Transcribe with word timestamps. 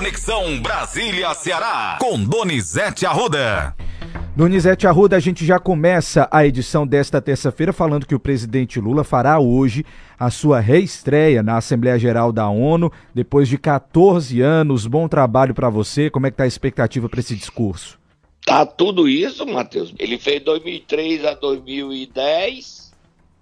Conexão 0.00 0.58
Brasília-Ceará, 0.62 1.98
com 2.00 2.24
Donizete 2.24 3.04
Arruda. 3.04 3.76
Donizete 4.34 4.86
Arruda, 4.86 5.14
a 5.14 5.20
gente 5.20 5.44
já 5.44 5.58
começa 5.58 6.26
a 6.32 6.46
edição 6.46 6.86
desta 6.86 7.20
terça-feira 7.20 7.70
falando 7.70 8.06
que 8.06 8.14
o 8.14 8.18
presidente 8.18 8.80
Lula 8.80 9.04
fará 9.04 9.38
hoje 9.38 9.84
a 10.18 10.30
sua 10.30 10.58
reestreia 10.58 11.42
na 11.42 11.58
Assembleia 11.58 11.98
Geral 11.98 12.32
da 12.32 12.48
ONU, 12.48 12.90
depois 13.14 13.46
de 13.46 13.58
14 13.58 14.40
anos. 14.40 14.86
Bom 14.86 15.06
trabalho 15.06 15.52
para 15.54 15.68
você. 15.68 16.08
Como 16.08 16.26
é 16.26 16.30
que 16.30 16.38
tá 16.38 16.44
a 16.44 16.46
expectativa 16.46 17.06
para 17.06 17.20
esse 17.20 17.36
discurso? 17.36 17.98
Tá 18.46 18.64
tudo 18.64 19.06
isso, 19.06 19.46
Matheus. 19.46 19.92
Ele 19.98 20.16
fez 20.16 20.42
2003 20.42 21.26
a 21.26 21.34
2010, 21.34 22.90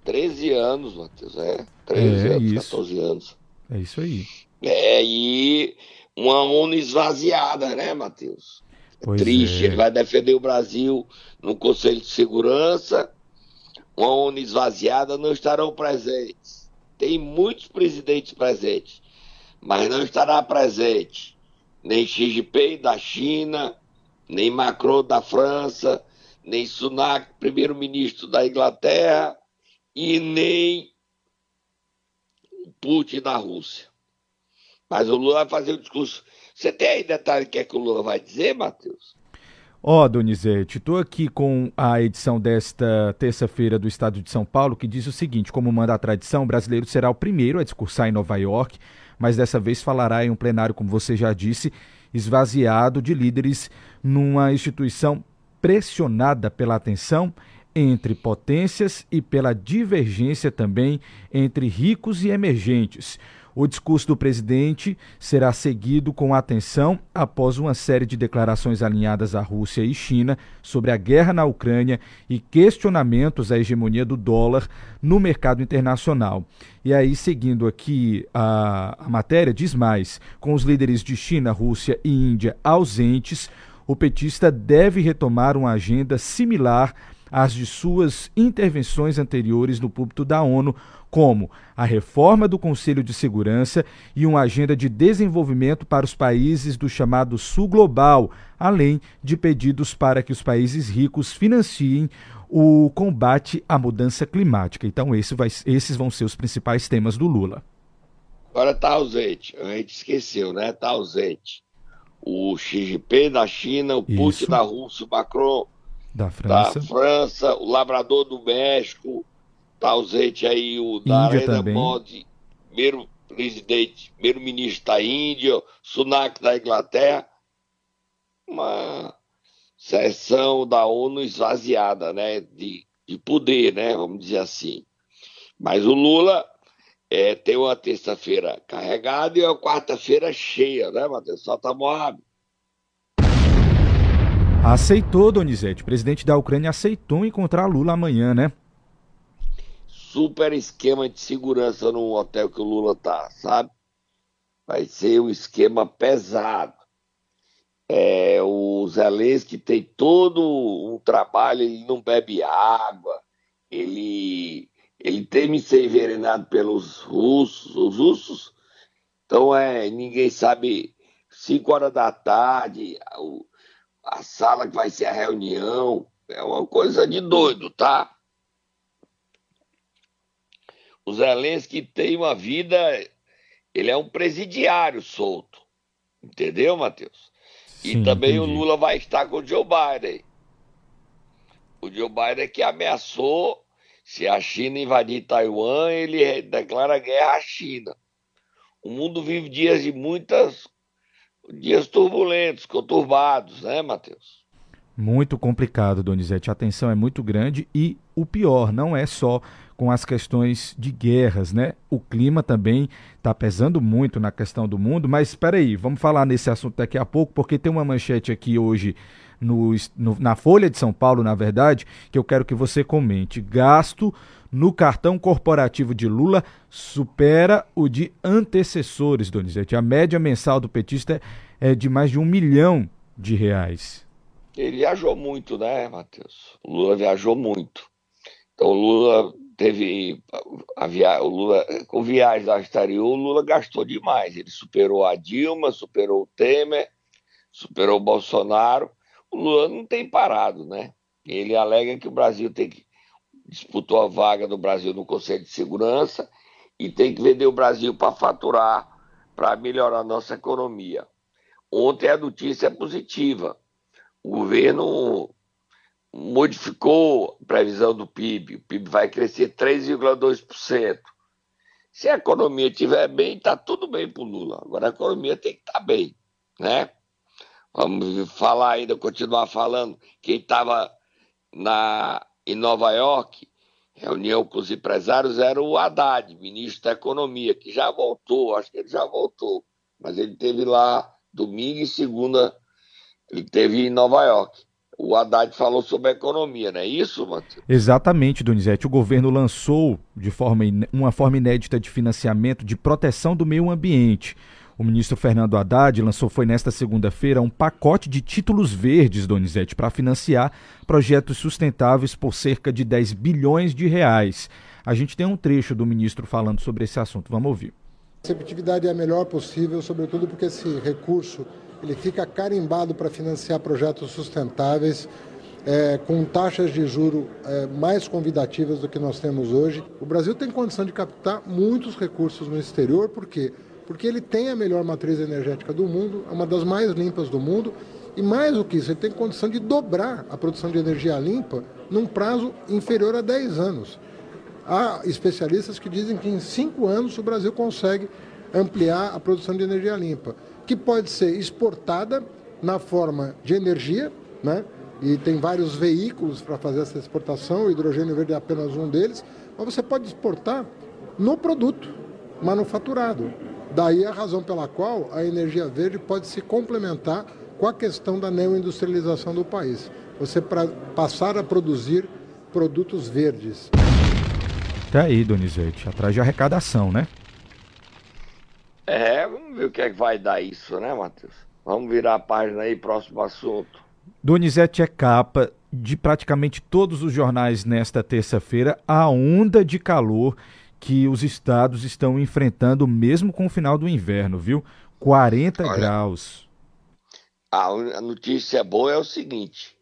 13 0.04 0.50
anos, 0.54 0.96
Matheus. 0.96 1.38
É, 1.38 1.64
13 1.86 2.26
é, 2.26 2.30
anos, 2.32 2.52
isso. 2.52 2.70
14 2.72 2.98
anos. 2.98 3.36
É 3.70 3.78
isso 3.78 4.00
aí. 4.00 4.26
É, 4.60 5.04
e 5.04 5.76
uma 6.20 6.42
ONU 6.42 6.74
esvaziada, 6.74 7.74
né, 7.74 7.94
Matheus? 7.94 8.62
É 9.00 9.16
triste, 9.16 9.62
é. 9.62 9.66
ele 9.66 9.76
vai 9.76 9.90
defender 9.90 10.34
o 10.34 10.40
Brasil 10.40 11.06
no 11.40 11.54
Conselho 11.54 12.00
de 12.00 12.06
Segurança. 12.06 13.12
Uma 13.96 14.08
ONU 14.08 14.38
esvaziada 14.38 15.16
não 15.16 15.32
estarão 15.32 15.72
presentes. 15.72 16.68
Tem 16.96 17.18
muitos 17.18 17.68
presidentes 17.68 18.32
presentes, 18.32 19.00
mas 19.60 19.88
não 19.88 20.02
estará 20.02 20.42
presente 20.42 21.38
nem 21.82 22.06
Xi 22.06 22.30
Jinping 22.30 22.78
da 22.78 22.98
China, 22.98 23.76
nem 24.28 24.50
Macron 24.50 25.04
da 25.04 25.22
França, 25.22 26.04
nem 26.44 26.66
Sunak, 26.66 27.32
primeiro-ministro 27.38 28.26
da 28.26 28.46
Inglaterra, 28.46 29.36
e 29.94 30.18
nem 30.20 30.92
Putin 32.80 33.20
da 33.20 33.36
Rússia. 33.36 33.88
Mas 34.88 35.08
o 35.08 35.16
Lula 35.16 35.44
vai 35.44 35.48
fazer 35.48 35.72
o 35.72 35.78
discurso. 35.78 36.24
Você 36.54 36.72
tem 36.72 36.88
aí 36.88 37.04
detalhe 37.04 37.46
que 37.46 37.58
é 37.58 37.64
que 37.64 37.76
o 37.76 37.78
Lula 37.78 38.02
vai 38.02 38.18
dizer, 38.18 38.54
Matheus? 38.54 39.16
Ó, 39.80 40.04
oh, 40.04 40.08
Donizete, 40.08 40.78
estou 40.78 40.98
aqui 40.98 41.28
com 41.28 41.70
a 41.76 42.02
edição 42.02 42.40
desta 42.40 43.14
terça-feira 43.16 43.78
do 43.78 43.86
Estado 43.86 44.20
de 44.20 44.28
São 44.28 44.44
Paulo, 44.44 44.74
que 44.74 44.88
diz 44.88 45.06
o 45.06 45.12
seguinte: 45.12 45.52
como 45.52 45.70
manda 45.70 45.94
a 45.94 45.98
tradição, 45.98 46.42
o 46.42 46.46
brasileiro 46.46 46.84
será 46.84 47.08
o 47.08 47.14
primeiro 47.14 47.60
a 47.60 47.64
discursar 47.64 48.08
em 48.08 48.12
Nova 48.12 48.36
York, 48.36 48.76
mas 49.18 49.36
dessa 49.36 49.60
vez 49.60 49.80
falará 49.80 50.24
em 50.24 50.30
um 50.30 50.36
plenário, 50.36 50.74
como 50.74 50.90
você 50.90 51.16
já 51.16 51.32
disse, 51.32 51.72
esvaziado 52.12 53.00
de 53.00 53.14
líderes 53.14 53.70
numa 54.02 54.52
instituição 54.52 55.22
pressionada 55.62 56.50
pela 56.50 56.74
atenção 56.74 57.32
entre 57.74 58.14
potências 58.16 59.06
e 59.12 59.22
pela 59.22 59.52
divergência 59.52 60.50
também 60.50 61.00
entre 61.32 61.68
ricos 61.68 62.24
e 62.24 62.30
emergentes. 62.30 63.18
O 63.60 63.66
discurso 63.66 64.06
do 64.06 64.16
presidente 64.16 64.96
será 65.18 65.52
seguido 65.52 66.12
com 66.12 66.32
atenção 66.32 66.96
após 67.12 67.58
uma 67.58 67.74
série 67.74 68.06
de 68.06 68.16
declarações 68.16 68.84
alinhadas 68.84 69.34
à 69.34 69.40
Rússia 69.40 69.82
e 69.82 69.92
China 69.92 70.38
sobre 70.62 70.92
a 70.92 70.96
guerra 70.96 71.32
na 71.32 71.44
Ucrânia 71.44 71.98
e 72.30 72.38
questionamentos 72.38 73.50
à 73.50 73.58
hegemonia 73.58 74.04
do 74.04 74.16
dólar 74.16 74.68
no 75.02 75.18
mercado 75.18 75.60
internacional. 75.60 76.44
E 76.84 76.94
aí, 76.94 77.16
seguindo 77.16 77.66
aqui 77.66 78.24
a, 78.32 78.96
a 78.96 79.08
matéria, 79.08 79.52
diz 79.52 79.74
mais: 79.74 80.20
com 80.38 80.54
os 80.54 80.62
líderes 80.62 81.02
de 81.02 81.16
China, 81.16 81.50
Rússia 81.50 81.98
e 82.04 82.12
Índia 82.12 82.56
ausentes, 82.62 83.50
o 83.88 83.96
petista 83.96 84.52
deve 84.52 85.00
retomar 85.00 85.56
uma 85.56 85.72
agenda 85.72 86.16
similar 86.16 86.94
às 87.30 87.52
de 87.52 87.66
suas 87.66 88.30
intervenções 88.36 89.18
anteriores 89.18 89.80
no 89.80 89.90
púlpito 89.90 90.24
da 90.24 90.42
ONU, 90.42 90.74
como 91.10 91.50
a 91.76 91.84
reforma 91.84 92.46
do 92.46 92.58
Conselho 92.58 93.02
de 93.02 93.14
Segurança 93.14 93.84
e 94.14 94.26
uma 94.26 94.40
agenda 94.40 94.76
de 94.76 94.88
desenvolvimento 94.88 95.86
para 95.86 96.04
os 96.04 96.14
países 96.14 96.76
do 96.76 96.88
chamado 96.88 97.38
Sul 97.38 97.68
Global, 97.68 98.30
além 98.58 99.00
de 99.22 99.36
pedidos 99.36 99.94
para 99.94 100.22
que 100.22 100.32
os 100.32 100.42
países 100.42 100.88
ricos 100.88 101.32
financiem 101.32 102.10
o 102.48 102.90
combate 102.94 103.62
à 103.68 103.78
mudança 103.78 104.26
climática. 104.26 104.86
Então, 104.86 105.14
esse 105.14 105.34
vai, 105.34 105.48
esses 105.66 105.96
vão 105.96 106.10
ser 106.10 106.24
os 106.24 106.34
principais 106.34 106.88
temas 106.88 107.16
do 107.16 107.26
Lula. 107.26 107.62
Agora 108.50 108.70
está 108.70 108.90
ausente, 108.90 109.56
a 109.56 109.76
gente 109.76 109.94
esqueceu, 109.94 110.52
né? 110.52 110.70
Está 110.70 110.88
ausente. 110.88 111.62
O 112.20 112.56
Xi 112.56 112.86
Jinping 112.86 113.30
da 113.30 113.46
China, 113.46 113.96
o 113.96 114.02
Putin 114.02 114.44
Isso. 114.44 114.50
da 114.50 114.58
Rússia, 114.58 115.06
o 115.06 115.08
Macron 115.08 115.66
da 116.14 116.30
França. 116.30 116.80
Da 116.80 116.86
França, 116.86 117.54
o 117.56 117.70
Labrador 117.70 118.24
do 118.24 118.42
México, 118.42 119.24
tá 119.78 119.90
ausente 119.90 120.46
aí 120.46 120.78
o 120.80 121.02
Narendra 121.04 121.62
Modi, 121.62 122.26
primeiro 122.68 123.08
presidente, 123.28 124.12
primeiro 124.12 124.40
ministro 124.40 124.86
da 124.86 125.02
Índia, 125.02 125.62
Sunak 125.82 126.42
da 126.42 126.56
Inglaterra. 126.56 127.28
Uma 128.46 129.14
sessão 129.76 130.66
da 130.66 130.86
ONU 130.86 131.20
esvaziada, 131.20 132.12
né, 132.12 132.40
de, 132.40 132.84
de 133.06 133.18
poder, 133.18 133.72
né, 133.72 133.94
vamos 133.94 134.18
dizer 134.20 134.38
assim. 134.38 134.84
Mas 135.58 135.84
o 135.86 135.92
Lula 135.92 136.44
é, 137.10 137.34
tem 137.34 137.56
uma 137.56 137.76
terça-feira 137.76 138.60
carregada 138.66 139.38
e 139.38 139.44
uma 139.44 139.56
quarta-feira 139.56 140.32
cheia, 140.32 140.90
né, 140.90 141.06
Matheus? 141.06 141.42
Solta 141.42 141.72
Moab. 141.74 142.18
Aceitou, 144.64 145.32
Donizete. 145.32 145.82
O 145.82 145.84
presidente 145.84 146.26
da 146.26 146.36
Ucrânia 146.36 146.70
aceitou 146.70 147.24
encontrar 147.24 147.66
Lula 147.66 147.92
amanhã, 147.92 148.34
né? 148.34 148.52
Super 149.86 150.52
esquema 150.52 151.08
de 151.08 151.20
segurança 151.20 151.90
no 151.92 152.12
hotel 152.14 152.50
que 152.50 152.60
o 152.60 152.64
Lula 152.64 152.94
tá, 152.94 153.30
sabe? 153.30 153.70
Vai 154.66 154.84
ser 154.84 155.20
um 155.20 155.30
esquema 155.30 155.86
pesado. 155.86 156.74
É, 157.88 158.42
o 158.42 158.86
Zelensky 158.88 159.56
tem 159.56 159.82
todo 159.82 160.42
um 160.42 160.98
trabalho, 160.98 161.62
ele 161.62 161.86
não 161.86 162.02
bebe 162.02 162.42
água, 162.42 163.18
ele, 163.70 164.68
ele 165.00 165.24
teme 165.24 165.58
ser 165.58 165.86
envenenado 165.86 166.46
pelos 166.46 167.00
russos, 167.00 167.74
os 167.74 167.96
russos. 167.96 168.54
Então 169.24 169.56
é, 169.56 169.88
ninguém 169.88 170.28
sabe, 170.28 170.94
5 171.30 171.72
horas 171.72 171.92
da 171.92 172.12
tarde, 172.12 172.98
o, 173.18 173.47
a 174.10 174.22
sala 174.22 174.66
que 174.66 174.74
vai 174.74 174.90
ser 174.90 175.06
a 175.06 175.12
reunião. 175.12 176.06
É 176.28 176.42
uma 176.42 176.66
coisa 176.66 177.06
de 177.06 177.20
doido, 177.20 177.70
tá? 177.70 178.14
O 181.04 181.12
Zelensky 181.12 181.82
tem 181.82 182.16
uma 182.16 182.34
vida. 182.34 182.76
Ele 183.74 183.90
é 183.90 183.96
um 183.96 184.08
presidiário 184.08 185.02
solto. 185.02 185.60
Entendeu, 186.22 186.76
Matheus? 186.76 187.30
Sim, 187.66 188.00
e 188.00 188.04
também 188.04 188.36
entendi. 188.36 188.50
o 188.50 188.54
Lula 188.54 188.76
vai 188.76 188.96
estar 188.96 189.26
com 189.26 189.36
o 189.36 189.46
Joe 189.46 189.64
Biden. 189.64 190.24
O 191.80 191.90
Joe 191.90 192.08
Biden 192.08 192.48
que 192.48 192.62
ameaçou 192.62 193.64
se 194.04 194.26
a 194.26 194.40
China 194.40 194.78
invadir 194.78 195.26
Taiwan, 195.26 195.92
ele 195.92 196.42
declara 196.42 196.98
guerra 196.98 197.36
à 197.36 197.40
China. 197.40 197.94
O 198.82 198.90
mundo 198.90 199.22
vive 199.22 199.48
dias 199.48 199.82
de 199.82 199.92
muitas 199.92 200.66
dias 201.52 201.86
turbulentos, 201.86 202.66
conturbados, 202.66 203.62
né, 203.62 203.82
Matheus? 203.82 204.38
Muito 204.96 205.38
complicado, 205.38 206.02
Donizete. 206.02 206.50
A 206.50 206.54
tensão 206.54 206.90
é 206.90 206.94
muito 206.94 207.22
grande 207.22 207.68
e 207.74 207.96
o 208.16 208.26
pior 208.26 208.72
não 208.72 208.96
é 208.96 209.06
só 209.06 209.40
com 209.76 209.92
as 209.92 210.04
questões 210.04 210.74
de 210.76 210.90
guerras, 210.90 211.52
né? 211.52 211.74
O 211.88 212.00
clima 212.00 212.42
também 212.42 212.88
está 213.16 213.32
pesando 213.32 213.80
muito 213.80 214.18
na 214.18 214.32
questão 214.32 214.66
do 214.66 214.76
mundo, 214.76 215.08
mas 215.08 215.28
espera 215.28 215.56
aí, 215.56 215.76
vamos 215.76 216.00
falar 216.00 216.26
nesse 216.26 216.50
assunto 216.50 216.78
daqui 216.78 216.98
a 216.98 217.06
pouco, 217.06 217.32
porque 217.32 217.56
tem 217.56 217.70
uma 217.70 217.84
manchete 217.84 218.32
aqui 218.32 218.58
hoje 218.58 218.96
no, 219.40 219.72
no, 219.96 220.16
na 220.18 220.34
Folha 220.34 220.68
de 220.68 220.76
São 220.76 220.92
Paulo, 220.92 221.22
na 221.22 221.36
verdade, 221.36 221.86
que 222.10 222.18
eu 222.18 222.24
quero 222.24 222.44
que 222.44 222.54
você 222.54 222.82
comente. 222.82 223.40
Gasto 223.40 224.12
no 224.50 224.72
cartão 224.72 225.18
corporativo 225.18 225.94
de 225.94 226.08
Lula 226.08 226.42
supera 226.70 227.66
o 227.74 227.88
de 227.88 228.12
antecessores, 228.24 229.30
Donizete. 229.30 229.76
A 229.76 229.82
média 229.82 230.18
mensal 230.18 230.58
do 230.58 230.68
petista 230.68 231.20
é 231.60 231.74
de 231.74 231.88
mais 231.88 232.10
de 232.10 232.18
um 232.18 232.24
milhão 232.24 232.88
de 233.16 233.34
reais. 233.34 234.06
Ele 234.56 234.78
viajou 234.78 235.14
muito, 235.14 235.56
né, 235.56 235.88
Matheus? 235.88 236.58
O 236.64 236.72
Lula 236.72 236.96
viajou 236.96 237.36
muito. 237.36 237.88
Então, 238.54 238.68
o 238.68 238.72
Lula 238.74 239.32
teve 239.56 240.20
a 240.76 240.86
via... 240.86 241.22
o 241.22 241.28
Lula 241.28 241.64
com 241.86 242.02
viagem 242.02 242.48
ao 242.48 242.58
exterior, 242.58 243.06
o 243.06 243.14
Lula 243.14 243.44
gastou 243.44 243.84
demais. 243.84 244.36
Ele 244.36 244.50
superou 244.50 245.04
a 245.04 245.14
Dilma, 245.14 245.70
superou 245.70 246.22
o 246.22 246.28
Temer, 246.34 246.88
superou 247.52 247.98
o 247.98 248.02
Bolsonaro. 248.02 248.90
O 249.30 249.36
Lula 249.36 249.68
não 249.68 249.84
tem 249.86 250.08
parado, 250.08 250.64
né? 250.64 250.92
Ele 251.24 251.54
alega 251.54 251.98
que 251.98 252.08
o 252.08 252.12
Brasil 252.12 252.50
tem 252.52 252.70
que 252.70 252.87
disputou 253.48 254.02
a 254.02 254.08
vaga 254.08 254.46
do 254.46 254.58
Brasil 254.58 254.92
no 254.92 255.06
Conselho 255.06 255.42
de 255.42 255.50
Segurança 255.50 256.30
e 256.78 256.90
tem 256.90 257.14
que 257.14 257.22
vender 257.22 257.46
o 257.46 257.52
Brasil 257.52 257.94
para 257.94 258.12
faturar, 258.12 258.86
para 259.34 259.56
melhorar 259.56 260.00
a 260.00 260.04
nossa 260.04 260.34
economia. 260.34 261.08
Ontem 261.72 262.08
a 262.08 262.16
notícia 262.16 262.66
é 262.66 262.70
positiva. 262.70 263.58
O 264.22 264.30
governo 264.30 265.34
modificou 266.12 267.38
a 267.40 267.44
previsão 267.46 267.94
do 267.94 268.06
PIB. 268.06 268.56
O 268.56 268.60
PIB 268.60 268.90
vai 268.90 269.08
crescer 269.08 269.54
3,2%. 269.54 271.00
Se 271.90 272.08
a 272.08 272.14
economia 272.14 272.68
estiver 272.68 273.08
bem, 273.08 273.36
está 273.36 273.56
tudo 273.56 273.88
bem 273.88 274.10
para 274.10 274.22
o 274.22 274.26
Lula. 274.26 274.62
Agora 274.64 274.86
a 274.86 274.90
economia 274.90 275.36
tem 275.36 275.54
que 275.54 275.60
estar 275.60 275.72
tá 275.72 275.80
bem. 275.80 276.14
né? 276.60 276.90
Vamos 277.74 278.30
falar 278.32 278.72
ainda, 278.72 278.96
continuar 278.96 279.46
falando. 279.46 279.98
Quem 280.22 280.36
estava 280.38 280.90
na 281.52 282.24
em 282.48 282.54
Nova 282.54 282.90
York, 282.92 283.46
reunião 283.94 284.44
com 284.44 284.58
os 284.58 284.70
empresários, 284.70 285.38
era 285.38 285.60
o 285.60 285.76
Haddad, 285.76 286.34
ministro 286.36 286.84
da 286.84 286.92
Economia, 286.92 287.54
que 287.54 287.70
já 287.70 287.90
voltou, 287.90 288.56
acho 288.56 288.70
que 288.70 288.78
ele 288.78 288.88
já 288.88 289.04
voltou, 289.04 289.62
mas 290.00 290.16
ele 290.16 290.34
teve 290.34 290.64
lá 290.64 291.12
domingo 291.32 291.80
e 291.80 291.86
segunda, 291.86 292.56
ele 293.30 293.44
teve 293.44 293.86
em 293.86 293.90
Nova 293.90 294.24
York. 294.24 294.66
O 294.96 295.14
Haddad 295.14 295.54
falou 295.54 295.82
sobre 295.82 296.08
a 296.08 296.12
economia, 296.12 296.72
não 296.72 296.80
é 296.80 296.86
isso, 296.86 297.24
Matheus? 297.26 297.64
Exatamente, 297.68 298.42
Donizete. 298.42 298.86
O 298.86 298.90
governo 298.90 299.30
lançou 299.30 299.98
de 300.16 300.30
forma, 300.30 300.64
uma 300.92 301.12
forma 301.12 301.36
inédita 301.36 301.78
de 301.78 301.88
financiamento 301.88 302.64
de 302.64 302.76
proteção 302.76 303.36
do 303.36 303.46
meio 303.46 303.70
ambiente. 303.70 304.36
O 304.78 304.84
ministro 304.84 305.16
Fernando 305.16 305.56
Haddad 305.56 306.00
lançou 306.00 306.28
foi 306.28 306.46
nesta 306.46 306.70
segunda-feira 306.70 307.42
um 307.42 307.50
pacote 307.50 308.08
de 308.08 308.20
títulos 308.20 308.72
verdes, 308.72 309.26
Donizete, 309.26 309.74
para 309.74 309.90
financiar 309.90 310.52
projetos 310.86 311.36
sustentáveis 311.36 312.14
por 312.14 312.32
cerca 312.32 312.72
de 312.72 312.84
10 312.84 313.12
bilhões 313.14 313.74
de 313.74 313.88
reais. 313.88 314.48
A 314.86 314.94
gente 314.94 315.16
tem 315.16 315.26
um 315.26 315.36
trecho 315.36 315.74
do 315.74 315.84
ministro 315.84 316.28
falando 316.28 316.60
sobre 316.60 316.84
esse 316.84 317.00
assunto. 317.00 317.28
Vamos 317.28 317.48
ouvir. 317.48 317.74
A 318.22 318.28
receptividade 318.28 318.86
é 318.86 318.90
a 318.92 318.94
melhor 318.94 319.24
possível, 319.24 319.82
sobretudo 319.82 320.28
porque 320.28 320.44
esse 320.44 320.78
recurso 320.78 321.44
ele 321.82 321.96
fica 321.96 322.24
carimbado 322.24 322.94
para 322.94 323.10
financiar 323.10 323.58
projetos 323.58 324.12
sustentáveis 324.12 325.08
é, 325.66 325.98
com 325.98 326.24
taxas 326.24 326.72
de 326.72 326.86
juro 326.86 327.28
é, 327.44 327.66
mais 327.66 328.06
convidativas 328.06 328.78
do 328.78 328.88
que 328.88 329.00
nós 329.00 329.18
temos 329.18 329.52
hoje. 329.52 329.82
O 330.00 330.06
Brasil 330.06 330.36
tem 330.36 330.52
condição 330.52 330.84
de 330.84 330.92
captar 330.92 331.42
muitos 331.44 331.96
recursos 331.96 332.46
no 332.46 332.56
exterior, 332.56 333.08
porque 333.08 333.52
porque 333.88 334.06
ele 334.06 334.20
tem 334.20 334.50
a 334.50 334.54
melhor 334.54 334.84
matriz 334.84 335.18
energética 335.18 335.72
do 335.72 335.84
mundo, 335.84 336.22
é 336.30 336.34
uma 336.34 336.46
das 336.46 336.62
mais 336.62 336.90
limpas 336.90 337.30
do 337.30 337.40
mundo, 337.40 337.72
e 338.14 338.20
mais 338.20 338.52
do 338.52 338.62
que 338.62 338.76
isso, 338.76 338.90
ele 338.90 339.00
tem 339.00 339.10
condição 339.10 339.48
de 339.48 339.58
dobrar 339.58 340.26
a 340.28 340.36
produção 340.36 340.70
de 340.70 340.76
energia 340.76 341.18
limpa 341.18 341.64
num 341.90 342.04
prazo 342.04 342.52
inferior 342.68 343.16
a 343.16 343.22
10 343.22 343.58
anos. 343.58 343.98
Há 344.66 345.00
especialistas 345.04 345.78
que 345.78 345.88
dizem 345.88 346.18
que 346.18 346.28
em 346.28 346.38
5 346.38 346.86
anos 346.86 347.16
o 347.16 347.22
Brasil 347.22 347.50
consegue 347.50 348.10
ampliar 348.52 349.14
a 349.14 349.18
produção 349.18 349.56
de 349.56 349.64
energia 349.64 349.96
limpa, 349.96 350.36
que 350.66 350.76
pode 350.76 351.08
ser 351.08 351.34
exportada 351.38 352.22
na 352.62 352.78
forma 352.78 353.36
de 353.42 353.54
energia, 353.54 354.12
né? 354.44 354.66
e 355.00 355.16
tem 355.16 355.38
vários 355.38 355.74
veículos 355.74 356.42
para 356.42 356.58
fazer 356.58 356.80
essa 356.80 356.98
exportação, 356.98 357.64
o 357.64 357.70
hidrogênio 357.70 358.14
verde 358.14 358.34
é 358.34 358.36
apenas 358.36 358.76
um 358.76 358.86
deles, 358.86 359.24
mas 359.56 359.64
você 359.64 359.82
pode 359.82 360.06
exportar 360.08 360.66
no 361.18 361.38
produto 361.38 361.88
manufaturado. 362.42 363.47
Daí 363.74 364.04
a 364.04 364.12
razão 364.12 364.42
pela 364.42 364.66
qual 364.66 365.10
a 365.12 365.24
energia 365.24 365.66
verde 365.68 365.98
pode 365.98 366.26
se 366.26 366.40
complementar 366.40 367.26
com 367.58 367.66
a 367.66 367.74
questão 367.74 368.18
da 368.18 368.30
neoindustrialização 368.30 369.34
do 369.34 369.44
país. 369.44 369.90
Você 370.18 370.40
pra, 370.40 370.66
passar 370.94 371.36
a 371.36 371.42
produzir 371.42 372.08
produtos 372.52 373.08
verdes. 373.08 373.70
Tá 374.90 375.02
aí, 375.02 375.22
Donizete, 375.22 375.88
atrás 375.88 376.14
de 376.14 376.20
arrecadação, 376.20 376.90
né? 376.90 377.06
É, 378.86 379.26
vamos 379.26 379.56
ver 379.56 379.66
o 379.66 379.70
que 379.70 379.82
é 379.82 379.90
que 379.90 379.96
vai 379.96 380.18
dar 380.18 380.40
isso, 380.40 380.80
né, 380.80 380.94
Matheus? 380.94 381.34
Vamos 381.64 381.90
virar 381.90 382.14
a 382.14 382.18
página 382.18 382.62
aí, 382.62 382.74
próximo 382.74 383.20
assunto. 383.20 383.80
Donizete 384.24 384.80
é 384.80 384.86
capa 384.86 385.52
de 385.70 385.96
praticamente 385.96 386.62
todos 386.62 387.02
os 387.02 387.12
jornais 387.12 387.64
nesta 387.66 388.02
terça-feira, 388.02 388.78
a 388.88 389.08
onda 389.08 389.62
de 389.62 389.78
calor 389.78 390.34
que 390.80 391.08
os 391.08 391.22
estados 391.22 391.84
estão 391.84 392.18
enfrentando 392.18 392.86
mesmo 392.86 393.32
com 393.32 393.46
o 393.46 393.50
final 393.50 393.76
do 393.76 393.88
inverno, 393.88 394.38
viu? 394.38 394.64
40 394.98 395.62
Olha, 395.62 395.76
graus. 395.76 396.48
A 397.50 398.00
notícia 398.00 398.62
boa 398.62 398.92
é 398.92 398.96
o 398.96 399.04
seguinte: 399.04 399.76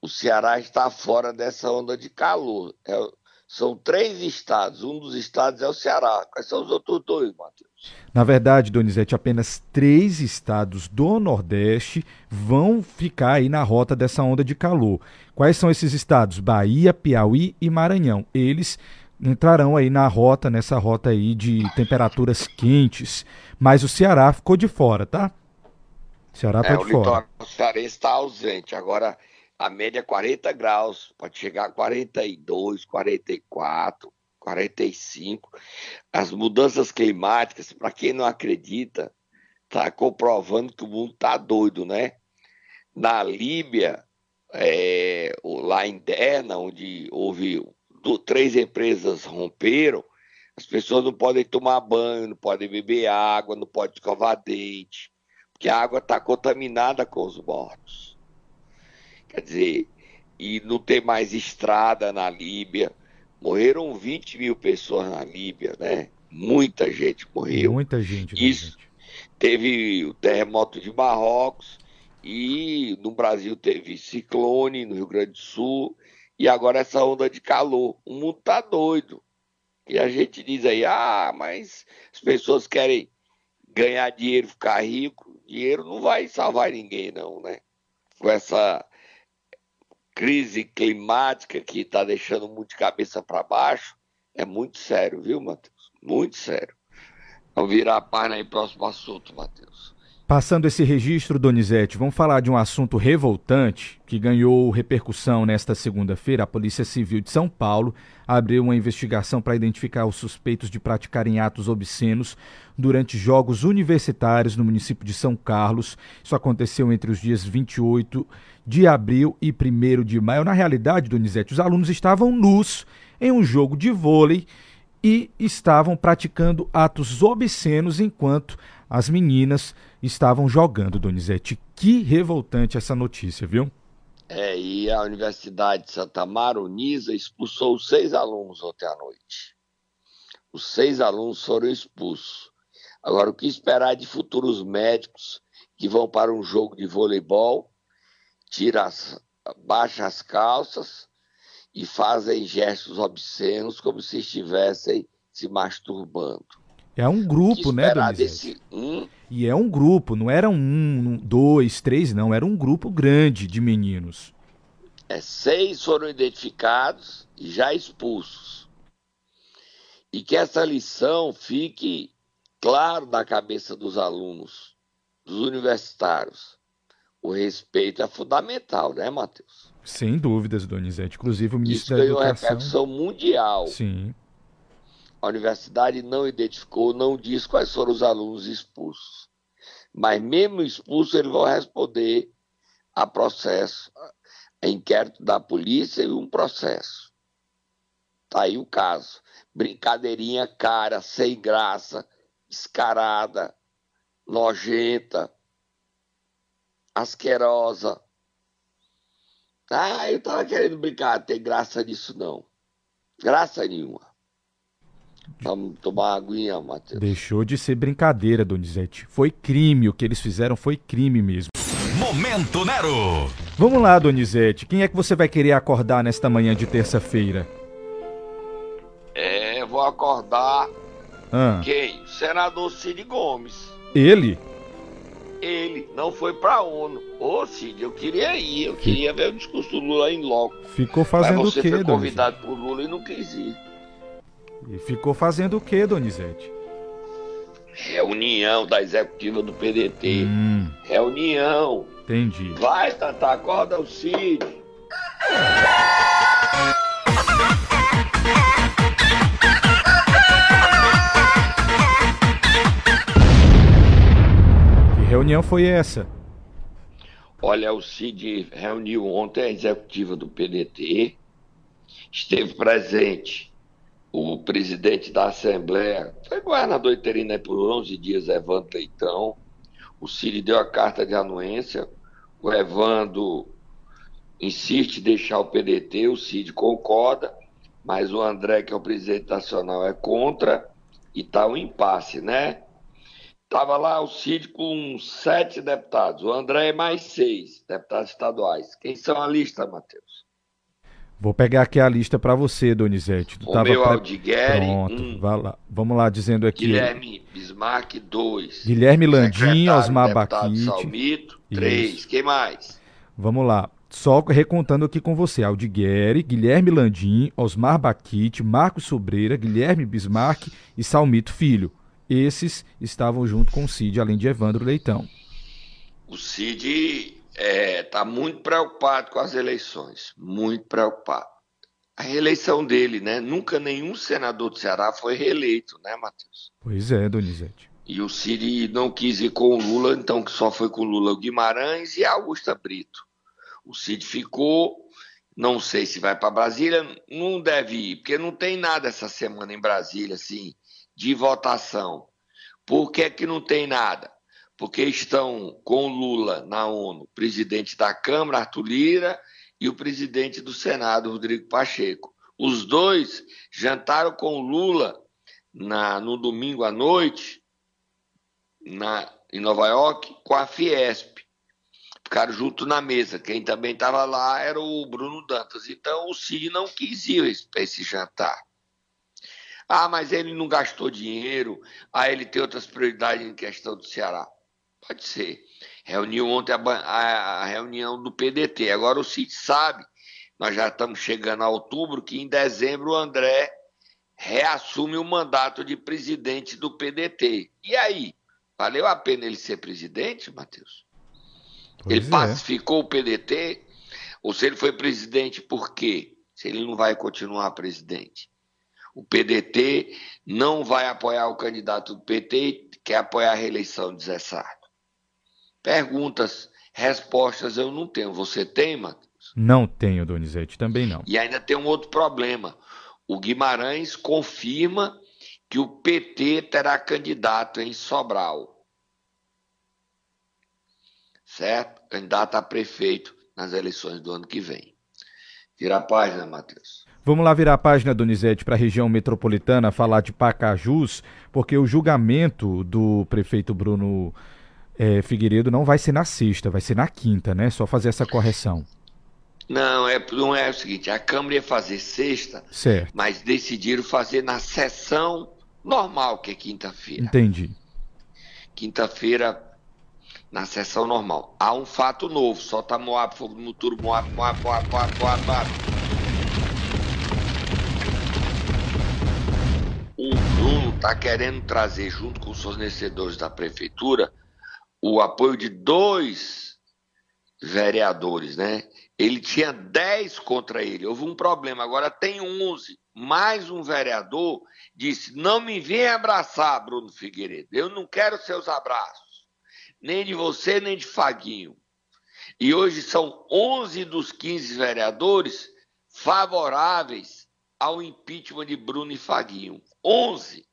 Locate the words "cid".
232.70-233.02, 237.46-237.82, 253.86-254.40, 267.82-268.48, 280.06-280.42, 286.16-286.52, 294.08-294.48, 323.68-324.00, 326.16-327.14, 338.08-338.68, 343.74-344.04, 376.14-376.50, 389.04-389.30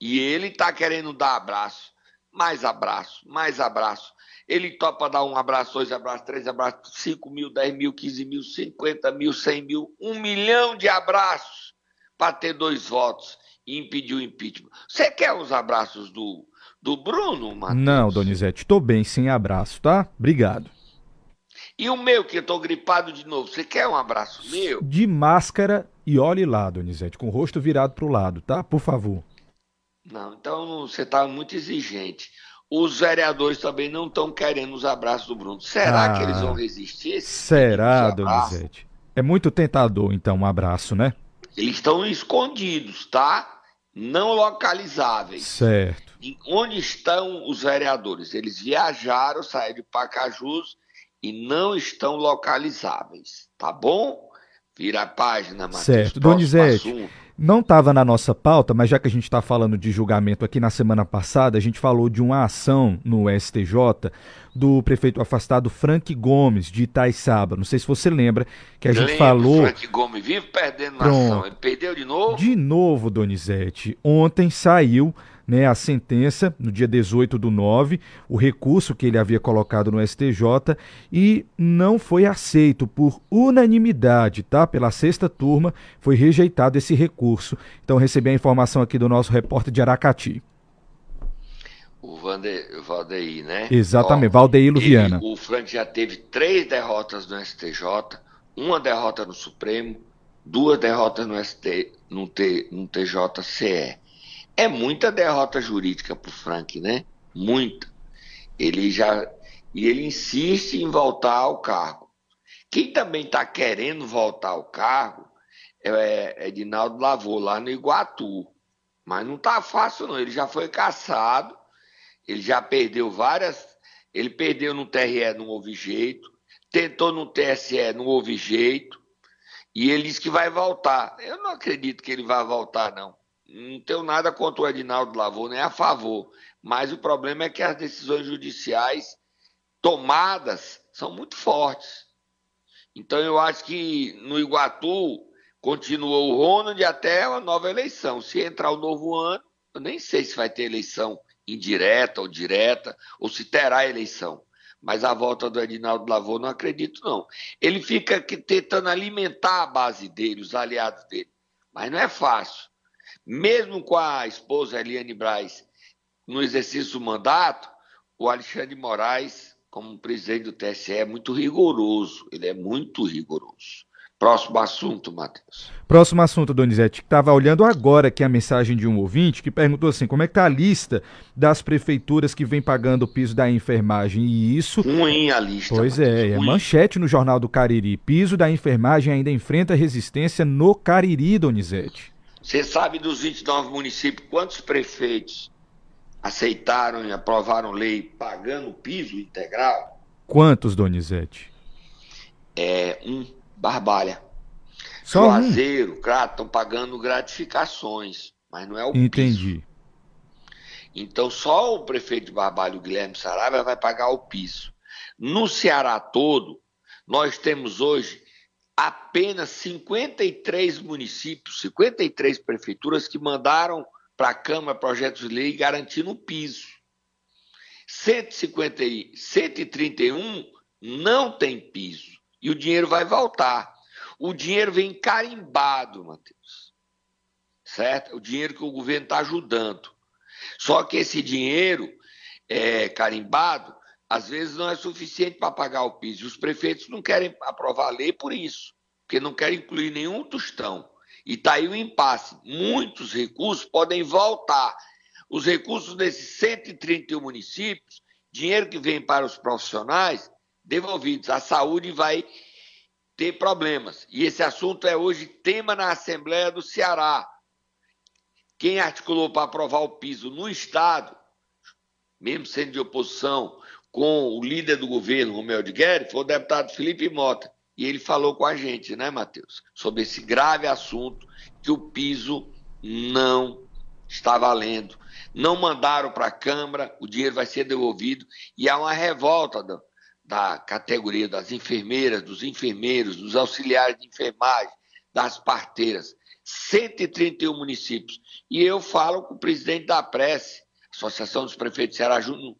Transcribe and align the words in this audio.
E 0.00 0.18
ele 0.18 0.48
está 0.48 0.72
querendo 0.72 1.12
dar 1.12 1.36
abraço, 1.36 1.93
mais 2.34 2.64
abraço, 2.64 3.20
mais 3.26 3.60
abraço. 3.60 4.12
Ele 4.46 4.76
topa 4.76 5.08
dar 5.08 5.24
um 5.24 5.36
abraço, 5.36 5.72
dois 5.72 5.92
abraços, 5.92 6.26
três 6.26 6.46
abraços, 6.46 6.92
cinco 6.96 7.30
mil, 7.30 7.52
dez 7.52 7.74
mil, 7.74 7.92
quinze 7.92 8.24
mil, 8.24 8.42
cinquenta 8.42 9.10
mil, 9.12 9.32
cem 9.32 9.62
mil, 9.62 9.88
um 10.00 10.20
milhão 10.20 10.76
de 10.76 10.88
abraços 10.88 11.72
para 12.18 12.32
ter 12.32 12.52
dois 12.52 12.88
votos 12.88 13.38
e 13.66 13.78
impedir 13.78 14.14
o 14.14 14.20
impeachment. 14.20 14.68
Você 14.88 15.10
quer 15.10 15.32
os 15.32 15.52
abraços 15.52 16.10
do, 16.10 16.44
do 16.82 16.96
Bruno, 16.96 17.54
Matheus? 17.54 17.80
Não, 17.80 18.10
Donizete, 18.10 18.62
estou 18.62 18.80
bem 18.80 19.04
sem 19.04 19.30
abraço, 19.30 19.80
tá? 19.80 20.08
Obrigado. 20.18 20.68
E 21.78 21.88
o 21.88 21.96
meu, 21.96 22.24
que 22.24 22.38
eu 22.38 22.42
tô 22.42 22.58
gripado 22.58 23.12
de 23.12 23.26
novo, 23.26 23.48
você 23.48 23.64
quer 23.64 23.86
um 23.88 23.96
abraço 23.96 24.48
meu? 24.50 24.82
De 24.82 25.06
máscara 25.06 25.88
e 26.06 26.18
olhe 26.18 26.44
lá, 26.44 26.68
Donizete, 26.68 27.16
com 27.16 27.28
o 27.28 27.30
rosto 27.30 27.60
virado 27.60 27.94
para 27.94 28.04
o 28.04 28.08
lado, 28.08 28.40
tá? 28.42 28.62
Por 28.62 28.80
favor. 28.80 29.22
Não, 30.10 30.34
então 30.34 30.86
você 30.86 31.02
está 31.02 31.26
muito 31.26 31.54
exigente. 31.54 32.30
Os 32.70 33.00
vereadores 33.00 33.58
também 33.58 33.88
não 33.88 34.06
estão 34.06 34.30
querendo 34.32 34.74
os 34.74 34.84
abraços 34.84 35.28
do 35.28 35.36
Bruno. 35.36 35.60
Será 35.60 36.04
ah, 36.04 36.16
que 36.16 36.22
eles 36.24 36.40
vão 36.40 36.54
resistir? 36.54 37.20
Será, 37.20 38.10
Donizete? 38.10 38.86
É 39.14 39.22
muito 39.22 39.50
tentador, 39.50 40.12
então, 40.12 40.36
um 40.36 40.46
abraço, 40.46 40.96
né? 40.96 41.14
Eles 41.56 41.76
estão 41.76 42.04
escondidos, 42.04 43.06
tá? 43.06 43.60
Não 43.94 44.32
localizáveis. 44.32 45.44
Certo. 45.44 46.14
E 46.20 46.36
onde 46.48 46.78
estão 46.78 47.48
os 47.48 47.62
vereadores? 47.62 48.34
Eles 48.34 48.58
viajaram, 48.58 49.42
saíram 49.42 49.76
de 49.76 49.82
Pacajus 49.84 50.76
e 51.22 51.46
não 51.46 51.76
estão 51.76 52.16
localizáveis, 52.16 53.48
tá 53.56 53.72
bom? 53.72 54.28
Vira 54.76 55.02
a 55.02 55.06
página, 55.06 55.68
Matheus. 55.68 55.84
Certo. 55.84 56.18
Donizete, 56.18 56.88
assunto. 56.88 57.23
Não 57.36 57.60
estava 57.60 57.92
na 57.92 58.04
nossa 58.04 58.34
pauta, 58.34 58.72
mas 58.72 58.88
já 58.88 58.98
que 58.98 59.08
a 59.08 59.10
gente 59.10 59.24
está 59.24 59.42
falando 59.42 59.76
de 59.76 59.90
julgamento 59.90 60.44
aqui 60.44 60.60
na 60.60 60.70
semana 60.70 61.04
passada, 61.04 61.58
a 61.58 61.60
gente 61.60 61.78
falou 61.78 62.08
de 62.08 62.22
uma 62.22 62.44
ação 62.44 62.98
no 63.04 63.24
STJ 63.28 64.10
do 64.54 64.82
prefeito 64.82 65.20
afastado 65.20 65.68
Frank 65.68 66.14
Gomes, 66.14 66.70
de 66.70 66.84
Itaiçaba. 66.84 67.56
Não 67.56 67.64
sei 67.64 67.80
se 67.80 67.86
você 67.86 68.08
lembra 68.08 68.46
que 68.78 68.86
a 68.86 68.92
gente 68.92 69.06
lembro, 69.06 69.18
falou. 69.18 69.62
Frank 69.62 69.86
Gomes 69.88 70.24
vive 70.24 70.46
perdendo 70.46 70.98
na 70.98 71.06
ação. 71.06 71.46
Ele 71.46 71.56
perdeu 71.60 71.94
de 71.94 72.04
novo? 72.04 72.36
De 72.36 72.54
novo, 72.54 73.10
Donizete. 73.10 73.98
Ontem 74.04 74.48
saiu 74.48 75.12
né, 75.46 75.66
a 75.66 75.74
sentença 75.74 76.54
no 76.58 76.72
dia 76.72 76.88
18 76.88 77.38
do 77.38 77.50
9, 77.50 78.00
o 78.28 78.36
recurso 78.36 78.94
que 78.94 79.06
ele 79.06 79.18
havia 79.18 79.38
colocado 79.38 79.90
no 79.92 80.06
STJ 80.06 80.76
e 81.12 81.44
não 81.56 81.98
foi 81.98 82.26
aceito 82.26 82.86
por 82.86 83.20
unanimidade, 83.30 84.42
tá? 84.42 84.66
Pela 84.66 84.90
sexta 84.90 85.28
turma 85.28 85.74
foi 86.00 86.16
rejeitado 86.16 86.78
esse 86.78 86.94
recurso. 86.94 87.56
Então 87.84 87.96
recebi 87.96 88.30
a 88.30 88.34
informação 88.34 88.82
aqui 88.82 88.98
do 88.98 89.08
nosso 89.08 89.32
repórter 89.32 89.72
de 89.72 89.80
Aracati. 89.80 90.42
O 92.00 92.16
Vander, 92.18 92.82
Valdeir, 92.82 93.44
né? 93.44 93.66
Exatamente, 93.70 94.30
Valdeir 94.30 94.72
Luviana. 94.72 95.16
Ele, 95.16 95.32
o 95.32 95.36
Frank 95.36 95.72
já 95.72 95.86
teve 95.86 96.16
três 96.16 96.68
derrotas 96.68 97.26
no 97.26 97.42
STJ, 97.42 98.18
uma 98.54 98.78
derrota 98.78 99.24
no 99.24 99.32
Supremo, 99.32 99.96
duas 100.44 100.78
derrotas 100.78 101.26
no, 101.26 101.42
ST, 101.42 101.92
no, 102.10 102.28
T, 102.28 102.68
no 102.70 102.86
TJCE. 102.86 103.96
É 104.56 104.68
muita 104.68 105.10
derrota 105.10 105.60
jurídica 105.60 106.14
para 106.14 106.28
o 106.28 106.32
Frank, 106.32 106.80
né? 106.80 107.04
Muita. 107.34 107.92
Ele 108.58 108.90
já. 108.90 109.28
E 109.74 109.86
ele 109.86 110.06
insiste 110.06 110.74
em 110.74 110.88
voltar 110.88 111.34
ao 111.34 111.60
cargo. 111.60 112.08
Quem 112.70 112.92
também 112.92 113.24
está 113.24 113.44
querendo 113.44 114.06
voltar 114.06 114.50
ao 114.50 114.64
cargo 114.64 115.28
é, 115.82 116.44
é 116.44 116.48
Edinaldo 116.48 116.98
Lavô, 116.98 117.38
lá 117.38 117.58
no 117.58 117.70
Iguatu. 117.70 118.46
Mas 119.04 119.26
não 119.26 119.34
está 119.34 119.60
fácil, 119.60 120.06
não. 120.06 120.18
Ele 120.18 120.30
já 120.30 120.46
foi 120.46 120.68
caçado, 120.68 121.56
ele 122.26 122.40
já 122.40 122.62
perdeu 122.62 123.10
várias. 123.10 123.74
Ele 124.12 124.30
perdeu 124.30 124.72
no 124.72 124.86
TRE, 124.86 125.34
não 125.36 125.48
houve 125.48 125.74
jeito. 125.74 126.32
Tentou 126.70 127.12
no 127.12 127.26
TSE, 127.26 127.92
não 127.92 128.06
houve 128.06 128.36
jeito. 128.36 129.02
E 129.74 129.90
ele 129.90 130.04
disse 130.04 130.20
que 130.20 130.30
vai 130.30 130.48
voltar. 130.48 131.16
Eu 131.18 131.38
não 131.42 131.50
acredito 131.50 132.02
que 132.02 132.12
ele 132.12 132.22
vai 132.22 132.44
voltar, 132.44 132.94
não. 132.94 133.16
Não 133.46 133.80
tenho 133.80 134.02
nada 134.02 134.32
contra 134.32 134.62
o 134.62 134.68
Edinaldo 134.68 135.18
Lavô, 135.18 135.48
nem 135.48 135.60
a 135.60 135.70
favor. 135.70 136.30
Mas 136.62 136.92
o 136.92 136.98
problema 136.98 137.44
é 137.44 137.50
que 137.50 137.62
as 137.62 137.76
decisões 137.76 138.26
judiciais 138.26 139.16
tomadas 139.82 140.80
são 140.92 141.14
muito 141.14 141.36
fortes. 141.36 142.06
Então 142.94 143.18
eu 143.18 143.38
acho 143.38 143.64
que 143.64 144.14
no 144.22 144.38
Iguatu 144.38 145.20
continuou 145.60 146.32
o 146.32 146.36
Ronald 146.36 146.82
até 146.84 147.24
a 147.24 147.40
nova 147.40 147.68
eleição. 147.68 148.20
Se 148.20 148.40
entrar 148.40 148.70
o 148.70 148.78
novo 148.78 149.14
ano, 149.14 149.44
eu 149.74 149.80
nem 149.80 149.98
sei 149.98 150.24
se 150.24 150.36
vai 150.36 150.48
ter 150.48 150.64
eleição 150.64 151.18
indireta 151.46 152.22
ou 152.22 152.28
direta, 152.28 152.96
ou 153.20 153.28
se 153.28 153.44
terá 153.44 153.86
eleição. 153.86 154.42
Mas 154.80 155.04
a 155.04 155.12
volta 155.12 155.50
do 155.50 155.60
Edinaldo 155.60 156.10
Lavô 156.10 156.38
não 156.38 156.48
acredito, 156.48 157.00
não. 157.04 157.26
Ele 157.60 157.82
fica 157.82 158.20
tentando 158.20 158.88
alimentar 158.88 159.64
a 159.64 159.66
base 159.66 160.08
dele, 160.08 160.40
os 160.40 160.54
aliados 160.54 161.04
dele. 161.08 161.30
Mas 161.72 161.90
não 161.90 161.98
é 161.98 162.08
fácil 162.08 162.73
mesmo 163.26 163.82
com 163.82 163.96
a 163.96 164.26
esposa 164.26 164.80
Eliane 164.80 165.14
Braz 165.14 165.64
no 166.26 166.42
exercício 166.42 166.98
do 166.98 167.04
mandato, 167.04 167.68
o 168.18 168.28
Alexandre 168.28 168.74
Moraes, 168.74 169.54
como 169.70 169.98
presidente 169.98 170.44
do 170.44 170.52
TSE, 170.52 170.92
é 170.92 171.04
muito 171.04 171.32
rigoroso. 171.32 172.26
Ele 172.32 172.46
é 172.46 172.54
muito 172.54 173.04
rigoroso. 173.04 173.84
Próximo 174.16 174.58
assunto, 174.58 175.12
Matheus. 175.12 175.70
Próximo 175.88 176.22
assunto, 176.22 176.54
Donizete. 176.54 177.02
Estava 177.02 177.32
olhando 177.32 177.64
agora 177.64 178.08
aqui 178.08 178.22
a 178.22 178.28
mensagem 178.28 178.76
de 178.76 178.86
um 178.86 178.96
ouvinte 178.98 179.42
que 179.42 179.50
perguntou 179.50 179.90
assim: 179.90 180.06
como 180.06 180.22
é 180.22 180.26
que 180.26 180.30
está 180.30 180.44
a 180.44 180.48
lista 180.48 181.02
das 181.36 181.60
prefeituras 181.60 182.34
que 182.34 182.44
vem 182.44 182.62
pagando 182.62 183.02
o 183.02 183.08
piso 183.08 183.34
da 183.34 183.50
enfermagem? 183.50 184.24
E 184.24 184.56
isso. 184.56 184.80
Ruim 184.80 185.30
a 185.30 185.40
lista. 185.40 185.74
Pois 185.74 185.98
Matheus, 185.98 186.16
é, 186.16 186.28
é 186.30 186.38
manchete 186.38 186.98
no 186.98 187.08
Jornal 187.08 187.40
do 187.40 187.48
Cariri. 187.48 187.96
Piso 187.96 188.36
da 188.36 188.50
enfermagem 188.50 189.12
ainda 189.12 189.30
enfrenta 189.30 189.74
resistência 189.74 190.44
no 190.44 190.74
Cariri, 190.74 191.38
Donizete. 191.38 192.13
Você 192.44 192.62
sabe 192.62 192.98
dos 192.98 193.22
29 193.22 193.70
municípios 193.70 194.28
quantos 194.28 194.60
prefeitos 194.60 195.50
aceitaram 196.22 197.02
e 197.02 197.10
aprovaram 197.10 197.72
lei 197.72 198.02
pagando 198.02 198.68
o 198.68 198.74
piso 198.74 199.18
integral? 199.18 199.98
Quantos, 200.26 200.76
Donizete? 200.76 201.50
É 202.54 203.00
um 203.02 203.26
Barbalha. 203.56 204.22
Só 205.02 205.22
Juazeiro, 205.24 205.94
um? 205.94 206.00
Crato, 206.02 206.34
estão 206.34 206.46
pagando 206.46 206.98
gratificações, 206.98 208.34
mas 208.52 208.68
não 208.68 208.78
é 208.78 208.84
o 208.84 208.90
Entendi. 208.90 209.54
piso. 209.54 209.62
Então 210.94 211.30
só 211.30 211.74
o 211.74 211.84
prefeito 211.86 212.26
de 212.26 212.32
Barbalho, 212.32 212.78
Guilherme 212.78 213.16
Saraiva, 213.16 213.62
vai 213.62 213.74
pagar 213.74 214.10
o 214.10 214.18
piso. 214.18 214.70
No 215.18 215.48
Ceará 215.48 215.98
todo, 215.98 216.60
nós 217.08 217.38
temos 217.38 217.80
hoje 217.80 218.22
apenas 218.76 219.50
53 219.50 220.80
municípios, 220.80 221.60
53 221.60 222.38
prefeituras 222.38 223.06
que 223.06 223.18
mandaram 223.18 223.86
para 224.16 224.30
a 224.30 224.34
Câmara 224.34 224.78
projetos 224.78 225.28
de 225.28 225.34
lei 225.34 225.56
garantindo 225.56 226.10
o 226.10 226.16
piso. 226.16 226.66
150, 227.86 228.82
131 229.14 230.50
não 230.80 231.36
tem 231.36 231.60
piso 231.60 232.18
e 232.42 232.50
o 232.50 232.54
dinheiro 232.54 232.86
vai 232.86 233.04
voltar. 233.04 233.72
O 234.18 234.32
dinheiro 234.32 234.72
vem 234.72 234.92
carimbado, 234.92 236.04
Matheus. 236.04 236.74
Certo? 237.64 238.16
O 238.16 238.20
dinheiro 238.20 238.54
que 238.54 238.62
o 238.62 238.70
governo 238.70 239.04
está 239.04 239.18
ajudando. 239.18 239.90
Só 240.58 240.84
que 240.84 240.98
esse 240.98 241.22
dinheiro 241.22 241.90
é, 242.48 242.88
carimbado 242.88 243.74
às 244.14 244.28
vezes 244.28 244.54
não 244.54 244.70
é 244.70 244.76
suficiente 244.76 245.38
para 245.38 245.50
pagar 245.50 245.82
o 245.82 245.98
piso. 245.98 246.24
Os 246.24 246.36
prefeitos 246.36 246.88
não 246.88 247.02
querem 247.02 247.36
aprovar 247.42 247.88
a 247.88 247.90
lei 247.90 248.12
por 248.12 248.32
isso, 248.32 248.72
porque 249.04 249.18
não 249.18 249.34
querem 249.34 249.58
incluir 249.58 249.90
nenhum 249.90 250.22
tostão. 250.22 250.88
E 251.26 251.34
está 251.34 251.54
aí 251.54 251.66
o 251.66 251.74
impasse. 251.74 252.38
Muitos 252.44 253.12
recursos 253.12 253.64
podem 253.64 254.04
voltar. 254.04 254.72
Os 255.28 255.44
recursos 255.44 255.96
desses 255.96 256.38
131 256.38 257.20
municípios, 257.20 258.02
dinheiro 258.30 258.68
que 258.68 258.78
vem 258.78 259.04
para 259.04 259.26
os 259.26 259.36
profissionais, 259.36 260.30
devolvidos. 260.62 261.28
A 261.28 261.40
saúde 261.40 261.90
vai 261.90 262.24
ter 263.16 263.32
problemas. 263.32 264.06
E 264.08 264.22
esse 264.22 264.44
assunto 264.44 264.86
é 264.86 264.96
hoje 264.96 265.26
tema 265.26 265.74
na 265.74 265.90
Assembleia 265.90 266.52
do 266.52 266.62
Ceará. 266.62 267.28
Quem 268.60 268.78
articulou 268.78 269.32
para 269.32 269.42
aprovar 269.42 269.80
o 269.80 269.98
piso 269.98 270.30
no 270.30 270.48
Estado 270.48 271.16
mesmo 272.24 272.46
sendo 272.46 272.72
de 272.72 272.80
oposição, 272.80 273.60
com 273.94 274.36
o 274.36 274.44
líder 274.44 274.74
do 274.74 274.88
governo, 274.88 275.36
Romeu 275.36 275.62
de 275.62 275.70
Guerre, 275.70 276.10
foi 276.10 276.22
o 276.22 276.24
deputado 276.24 276.74
Felipe 276.74 277.08
Mota. 277.08 277.48
E 277.78 277.86
ele 277.86 278.00
falou 278.00 278.34
com 278.34 278.44
a 278.44 278.56
gente, 278.56 278.96
né, 278.96 279.08
Matheus, 279.08 279.62
sobre 279.72 280.02
esse 280.02 280.20
grave 280.20 280.66
assunto 280.66 281.28
que 281.62 281.70
o 281.70 281.78
piso 281.78 282.48
não 282.82 283.68
está 284.08 284.36
valendo. 284.36 284.98
Não 285.32 285.54
mandaram 285.54 286.10
para 286.10 286.26
a 286.26 286.32
Câmara, 286.32 286.92
o 287.00 287.06
dinheiro 287.06 287.36
vai 287.36 287.46
ser 287.46 287.62
devolvido 287.62 288.26
e 288.58 288.68
há 288.68 288.76
uma 288.76 288.92
revolta 288.92 289.62
da, 289.62 289.80
da 290.24 290.58
categoria 290.58 291.28
das 291.28 291.52
enfermeiras, 291.52 292.20
dos 292.20 292.42
enfermeiros, 292.42 293.14
dos 293.14 293.36
auxiliares 293.36 293.96
de 293.96 294.08
enfermagem, 294.08 294.74
das 295.12 295.38
parteiras. 295.38 296.16
131 296.42 297.56
municípios. 297.56 298.20
E 298.50 298.60
eu 298.60 298.80
falo 298.80 299.22
com 299.22 299.34
o 299.34 299.38
presidente 299.38 299.86
da 299.86 300.02
Prece, 300.02 300.64
Associação 300.92 301.44
dos 301.44 301.54
Prefeitos 301.54 301.92
de 301.92 301.98
Ceará, 301.98 302.20
Júnior, 302.20 302.56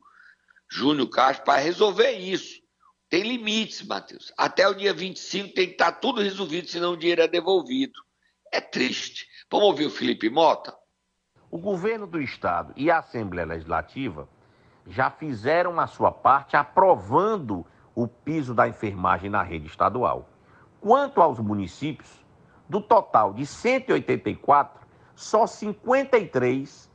Júnior 0.74 1.08
Castro, 1.08 1.44
para 1.44 1.60
resolver 1.60 2.10
isso. 2.10 2.60
Tem 3.08 3.22
limites, 3.22 3.86
Matheus. 3.86 4.32
Até 4.36 4.66
o 4.66 4.74
dia 4.74 4.92
25 4.92 5.54
tem 5.54 5.66
que 5.68 5.74
estar 5.74 5.92
tudo 5.92 6.20
resolvido, 6.20 6.68
senão 6.68 6.94
o 6.94 6.96
dinheiro 6.96 7.22
é 7.22 7.28
devolvido. 7.28 8.00
É 8.52 8.60
triste. 8.60 9.28
Vamos 9.48 9.68
ouvir 9.68 9.86
o 9.86 9.90
Felipe 9.90 10.28
Mota? 10.28 10.76
O 11.48 11.58
governo 11.58 12.08
do 12.08 12.20
Estado 12.20 12.72
e 12.76 12.90
a 12.90 12.98
Assembleia 12.98 13.46
Legislativa 13.46 14.28
já 14.88 15.10
fizeram 15.10 15.78
a 15.78 15.86
sua 15.86 16.10
parte 16.10 16.56
aprovando 16.56 17.64
o 17.94 18.08
piso 18.08 18.52
da 18.52 18.66
enfermagem 18.66 19.30
na 19.30 19.44
rede 19.44 19.68
estadual. 19.68 20.28
Quanto 20.80 21.22
aos 21.22 21.38
municípios, 21.38 22.10
do 22.68 22.80
total 22.80 23.32
de 23.32 23.46
184, 23.46 24.84
só 25.14 25.46
53 25.46 26.90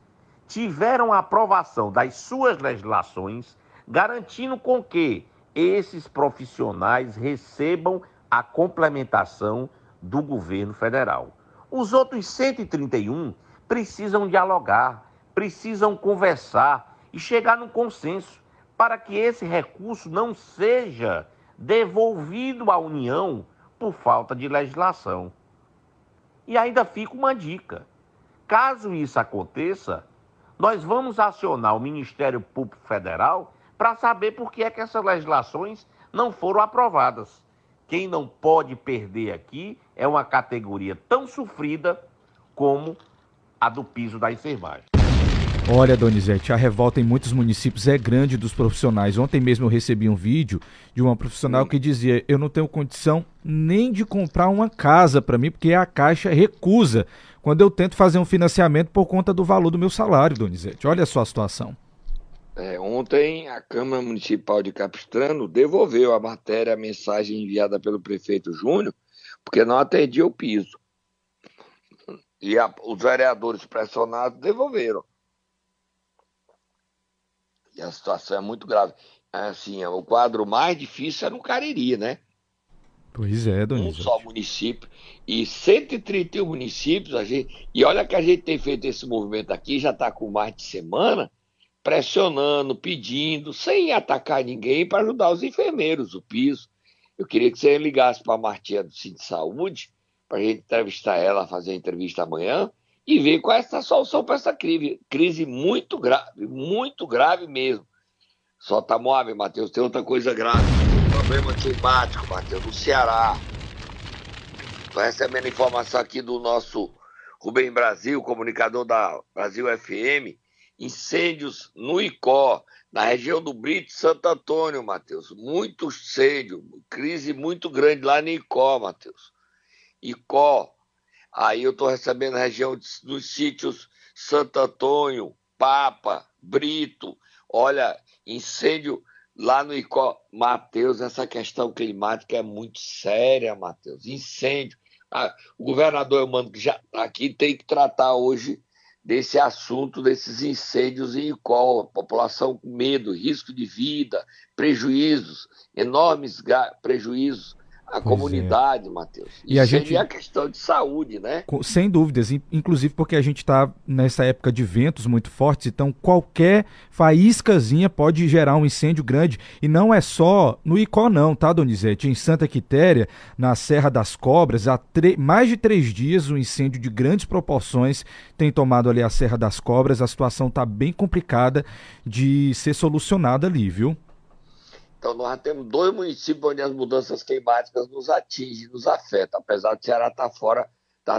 tiveram 0.46 1.12
a 1.12 1.20
aprovação 1.20 1.90
das 1.90 2.16
suas 2.16 2.58
legislações, 2.58 3.56
garantindo 3.90 4.56
com 4.56 4.80
que 4.80 5.26
esses 5.52 6.06
profissionais 6.06 7.16
recebam 7.16 8.00
a 8.30 8.40
complementação 8.40 9.68
do 10.00 10.22
governo 10.22 10.72
federal. 10.72 11.36
Os 11.68 11.92
outros 11.92 12.28
131 12.28 13.34
precisam 13.66 14.28
dialogar, 14.28 15.10
precisam 15.34 15.96
conversar 15.96 16.96
e 17.12 17.18
chegar 17.18 17.56
num 17.56 17.68
consenso 17.68 18.40
para 18.76 18.96
que 18.96 19.16
esse 19.18 19.44
recurso 19.44 20.08
não 20.08 20.32
seja 20.32 21.26
devolvido 21.58 22.70
à 22.70 22.78
União 22.78 23.44
por 23.76 23.92
falta 23.92 24.36
de 24.36 24.46
legislação. 24.46 25.32
E 26.46 26.56
ainda 26.56 26.84
fica 26.84 27.12
uma 27.12 27.34
dica: 27.34 27.84
caso 28.46 28.94
isso 28.94 29.18
aconteça, 29.18 30.06
nós 30.56 30.84
vamos 30.84 31.18
acionar 31.18 31.74
o 31.74 31.80
Ministério 31.80 32.40
Público 32.40 32.86
Federal 32.86 33.52
para 33.80 33.96
saber 33.96 34.32
por 34.32 34.52
que 34.52 34.62
é 34.62 34.68
que 34.68 34.78
essas 34.78 35.02
legislações 35.02 35.86
não 36.12 36.30
foram 36.30 36.60
aprovadas. 36.60 37.42
Quem 37.88 38.06
não 38.06 38.26
pode 38.26 38.76
perder 38.76 39.32
aqui 39.32 39.78
é 39.96 40.06
uma 40.06 40.22
categoria 40.22 40.94
tão 41.08 41.26
sofrida 41.26 41.98
como 42.54 42.94
a 43.58 43.70
do 43.70 43.82
piso 43.82 44.18
da 44.18 44.30
enfermagem. 44.30 44.84
Olha, 45.66 45.96
Donizete, 45.96 46.52
a 46.52 46.56
revolta 46.56 47.00
em 47.00 47.04
muitos 47.04 47.32
municípios 47.32 47.88
é 47.88 47.96
grande 47.96 48.36
dos 48.36 48.52
profissionais. 48.52 49.16
Ontem 49.16 49.40
mesmo 49.40 49.64
eu 49.64 49.70
recebi 49.70 50.10
um 50.10 50.14
vídeo 50.14 50.60
de 50.94 51.00
uma 51.00 51.16
profissional 51.16 51.64
que 51.64 51.78
dizia: 51.78 52.22
Eu 52.28 52.36
não 52.36 52.50
tenho 52.50 52.68
condição 52.68 53.24
nem 53.42 53.90
de 53.90 54.04
comprar 54.04 54.50
uma 54.50 54.68
casa 54.68 55.22
para 55.22 55.38
mim, 55.38 55.50
porque 55.50 55.72
a 55.72 55.86
Caixa 55.86 56.28
recusa 56.28 57.06
quando 57.40 57.62
eu 57.62 57.70
tento 57.70 57.96
fazer 57.96 58.18
um 58.18 58.26
financiamento 58.26 58.90
por 58.90 59.06
conta 59.06 59.32
do 59.32 59.42
valor 59.42 59.70
do 59.70 59.78
meu 59.78 59.88
salário, 59.88 60.36
Donizete. 60.36 60.86
Olha 60.86 61.06
só 61.06 61.22
a 61.22 61.24
situação. 61.24 61.74
É, 62.60 62.78
ontem 62.78 63.48
a 63.48 63.58
Câmara 63.58 64.02
Municipal 64.02 64.62
de 64.62 64.70
Capistrano 64.70 65.48
devolveu 65.48 66.12
a 66.12 66.20
matéria, 66.20 66.74
a 66.74 66.76
mensagem 66.76 67.42
enviada 67.42 67.80
pelo 67.80 67.98
prefeito 67.98 68.52
Júnior, 68.52 68.94
porque 69.42 69.64
não 69.64 69.78
atendia 69.78 70.26
o 70.26 70.30
piso. 70.30 70.78
E 72.38 72.58
a, 72.58 72.72
os 72.82 73.00
vereadores 73.00 73.64
pressionados 73.64 74.38
devolveram. 74.38 75.02
E 77.74 77.80
a 77.80 77.90
situação 77.90 78.36
é 78.36 78.40
muito 78.42 78.66
grave. 78.66 78.92
Assim, 79.32 79.82
o 79.86 80.02
quadro 80.02 80.44
mais 80.44 80.76
difícil 80.76 81.28
é 81.28 81.30
no 81.30 81.40
Cariri, 81.40 81.96
né? 81.96 82.18
Pois 83.10 83.46
é, 83.46 83.64
Donizete. 83.64 84.00
Um 84.00 84.02
só 84.02 84.20
município. 84.20 84.86
E 85.26 85.46
131 85.46 86.44
municípios, 86.44 87.14
a 87.14 87.24
gente. 87.24 87.66
E 87.74 87.86
olha 87.86 88.06
que 88.06 88.14
a 88.14 88.20
gente 88.20 88.42
tem 88.42 88.58
feito 88.58 88.84
esse 88.84 89.06
movimento 89.06 89.50
aqui, 89.50 89.78
já 89.78 89.92
está 89.92 90.12
com 90.12 90.30
mais 90.30 90.54
de 90.54 90.62
semana, 90.62 91.30
pressionando, 91.82 92.74
pedindo, 92.74 93.52
sem 93.52 93.92
atacar 93.92 94.44
ninguém, 94.44 94.86
para 94.86 95.02
ajudar 95.02 95.30
os 95.30 95.42
enfermeiros, 95.42 96.14
o 96.14 96.22
piso. 96.22 96.68
Eu 97.16 97.26
queria 97.26 97.50
que 97.50 97.58
você 97.58 97.78
ligasse 97.78 98.22
para 98.22 98.34
a 98.34 98.38
Martinha 98.38 98.82
do 98.82 98.92
Cinto 98.92 99.18
de 99.18 99.24
Saúde, 99.24 99.90
para 100.28 100.38
a 100.38 100.42
gente 100.42 100.60
entrevistar 100.60 101.16
ela, 101.16 101.46
fazer 101.46 101.72
a 101.72 101.74
entrevista 101.74 102.22
amanhã, 102.22 102.70
e 103.06 103.18
ver 103.18 103.40
qual 103.40 103.56
é 103.56 103.60
a 103.60 103.82
solução 103.82 104.24
para 104.24 104.36
essa 104.36 104.54
crise, 104.54 105.00
crise 105.08 105.44
muito 105.44 105.98
grave, 105.98 106.46
muito 106.46 107.06
grave 107.06 107.46
mesmo. 107.46 107.86
Só 108.58 108.82
tá 108.82 108.98
móvel, 108.98 109.34
Matheus, 109.34 109.70
tem 109.70 109.82
outra 109.82 110.02
coisa 110.02 110.34
grave. 110.34 110.62
Problema 111.10 111.54
climático, 111.54 112.26
Matheus, 112.28 112.64
no 112.64 112.72
Ceará. 112.72 113.36
Estou 114.86 115.02
recebendo 115.02 115.48
informação 115.48 116.00
aqui 116.00 116.20
do 116.20 116.38
nosso 116.38 116.90
Rubem 117.40 117.70
Brasil, 117.70 118.22
comunicador 118.22 118.84
da 118.84 119.18
Brasil 119.34 119.66
FM, 119.78 120.36
incêndios 120.80 121.70
no 121.76 122.00
Icó, 122.00 122.64
na 122.90 123.04
região 123.04 123.42
do 123.42 123.52
Brito 123.52 123.92
Santo 123.92 124.26
Antônio, 124.26 124.82
Matheus. 124.82 125.30
Muito 125.30 125.88
incêndio, 125.88 126.64
crise 126.88 127.34
muito 127.34 127.68
grande 127.68 128.02
lá 128.02 128.22
no 128.22 128.30
Icó, 128.30 128.78
Matheus. 128.78 129.30
Icó, 130.02 130.74
aí 131.30 131.62
eu 131.62 131.72
estou 131.72 131.86
recebendo 131.86 132.36
a 132.36 132.40
região 132.40 132.74
dos 133.02 133.30
sítios 133.30 133.90
Santo 134.14 134.58
Antônio, 134.58 135.36
Papa, 135.58 136.26
Brito. 136.42 137.16
Olha, 137.46 138.00
incêndio 138.26 139.04
lá 139.36 139.62
no 139.62 139.74
Icó. 139.74 140.18
Matheus, 140.32 141.02
essa 141.02 141.26
questão 141.26 141.70
climática 141.70 142.38
é 142.38 142.42
muito 142.42 142.80
séria, 142.80 143.54
Matheus. 143.54 144.06
Incêndio. 144.06 144.78
Ah, 145.10 145.34
o 145.58 145.64
governador 145.64 146.20
Eumano, 146.20 146.50
que 146.50 146.60
já 146.60 146.76
está 146.76 147.04
aqui, 147.04 147.34
tem 147.34 147.56
que 147.56 147.64
tratar 147.64 148.14
hoje 148.14 148.62
desse 149.10 149.40
assunto, 149.40 150.02
desses 150.02 150.40
incêndios 150.40 151.16
em 151.16 151.30
Icó, 151.30 151.82
população 151.82 152.56
com 152.56 152.70
medo, 152.70 153.12
risco 153.12 153.52
de 153.52 153.64
vida, 153.64 154.24
prejuízos, 154.54 155.48
enormes 155.74 156.40
prejuízos 156.80 157.56
a 157.90 158.00
pois 158.00 158.04
comunidade, 158.04 158.88
é. 158.88 158.90
Matheus. 158.90 159.30
E 159.44 159.58
a 159.58 159.64
gente 159.64 159.96
a 159.96 160.04
questão 160.04 160.48
de 160.48 160.56
saúde, 160.56 161.18
né? 161.18 161.44
Sem 161.62 161.90
dúvidas, 161.90 162.30
inclusive 162.52 162.94
porque 162.94 163.16
a 163.16 163.22
gente 163.22 163.38
está 163.38 163.70
nessa 163.86 164.24
época 164.24 164.52
de 164.52 164.62
ventos 164.62 165.06
muito 165.06 165.30
fortes, 165.30 165.66
então 165.66 165.92
qualquer 165.92 166.64
faíscazinha 166.90 167.90
pode 167.90 168.26
gerar 168.28 168.56
um 168.56 168.64
incêndio 168.64 169.02
grande. 169.02 169.38
E 169.60 169.68
não 169.68 169.92
é 169.92 170.00
só 170.00 170.58
no 170.64 170.78
Icó, 170.78 171.08
não, 171.08 171.34
tá, 171.34 171.52
Donizete? 171.52 172.08
Em 172.08 172.14
Santa 172.14 172.46
Quitéria, 172.46 173.08
na 173.36 173.54
Serra 173.54 173.90
das 173.90 174.16
Cobras, 174.16 174.68
há 174.68 174.80
mais 175.18 175.48
de 175.48 175.56
três 175.56 175.92
dias 175.92 176.30
um 176.30 176.36
incêndio 176.36 176.80
de 176.80 176.88
grandes 176.88 177.24
proporções 177.24 178.04
tem 178.36 178.50
tomado 178.50 178.88
ali 178.88 179.02
a 179.02 179.10
Serra 179.10 179.36
das 179.36 179.60
Cobras. 179.60 180.00
A 180.00 180.06
situação 180.06 180.48
está 180.48 180.64
bem 180.64 180.92
complicada 180.92 181.64
de 182.06 182.54
ser 182.54 182.74
solucionada 182.74 183.46
ali, 183.46 183.68
viu? 183.68 183.96
Então, 185.00 185.14
nós 185.14 185.40
temos 185.40 185.66
dois 185.66 185.94
municípios 185.94 186.52
onde 186.52 186.60
as 186.60 186.70
mudanças 186.70 187.22
climáticas 187.22 187.88
nos 187.88 188.10
atingem, 188.10 188.68
nos 188.68 188.86
afetam, 188.86 189.40
apesar 189.40 189.74
de 189.74 189.86
Ceará 189.86 190.08
estar 190.08 190.28
fora 190.28 190.68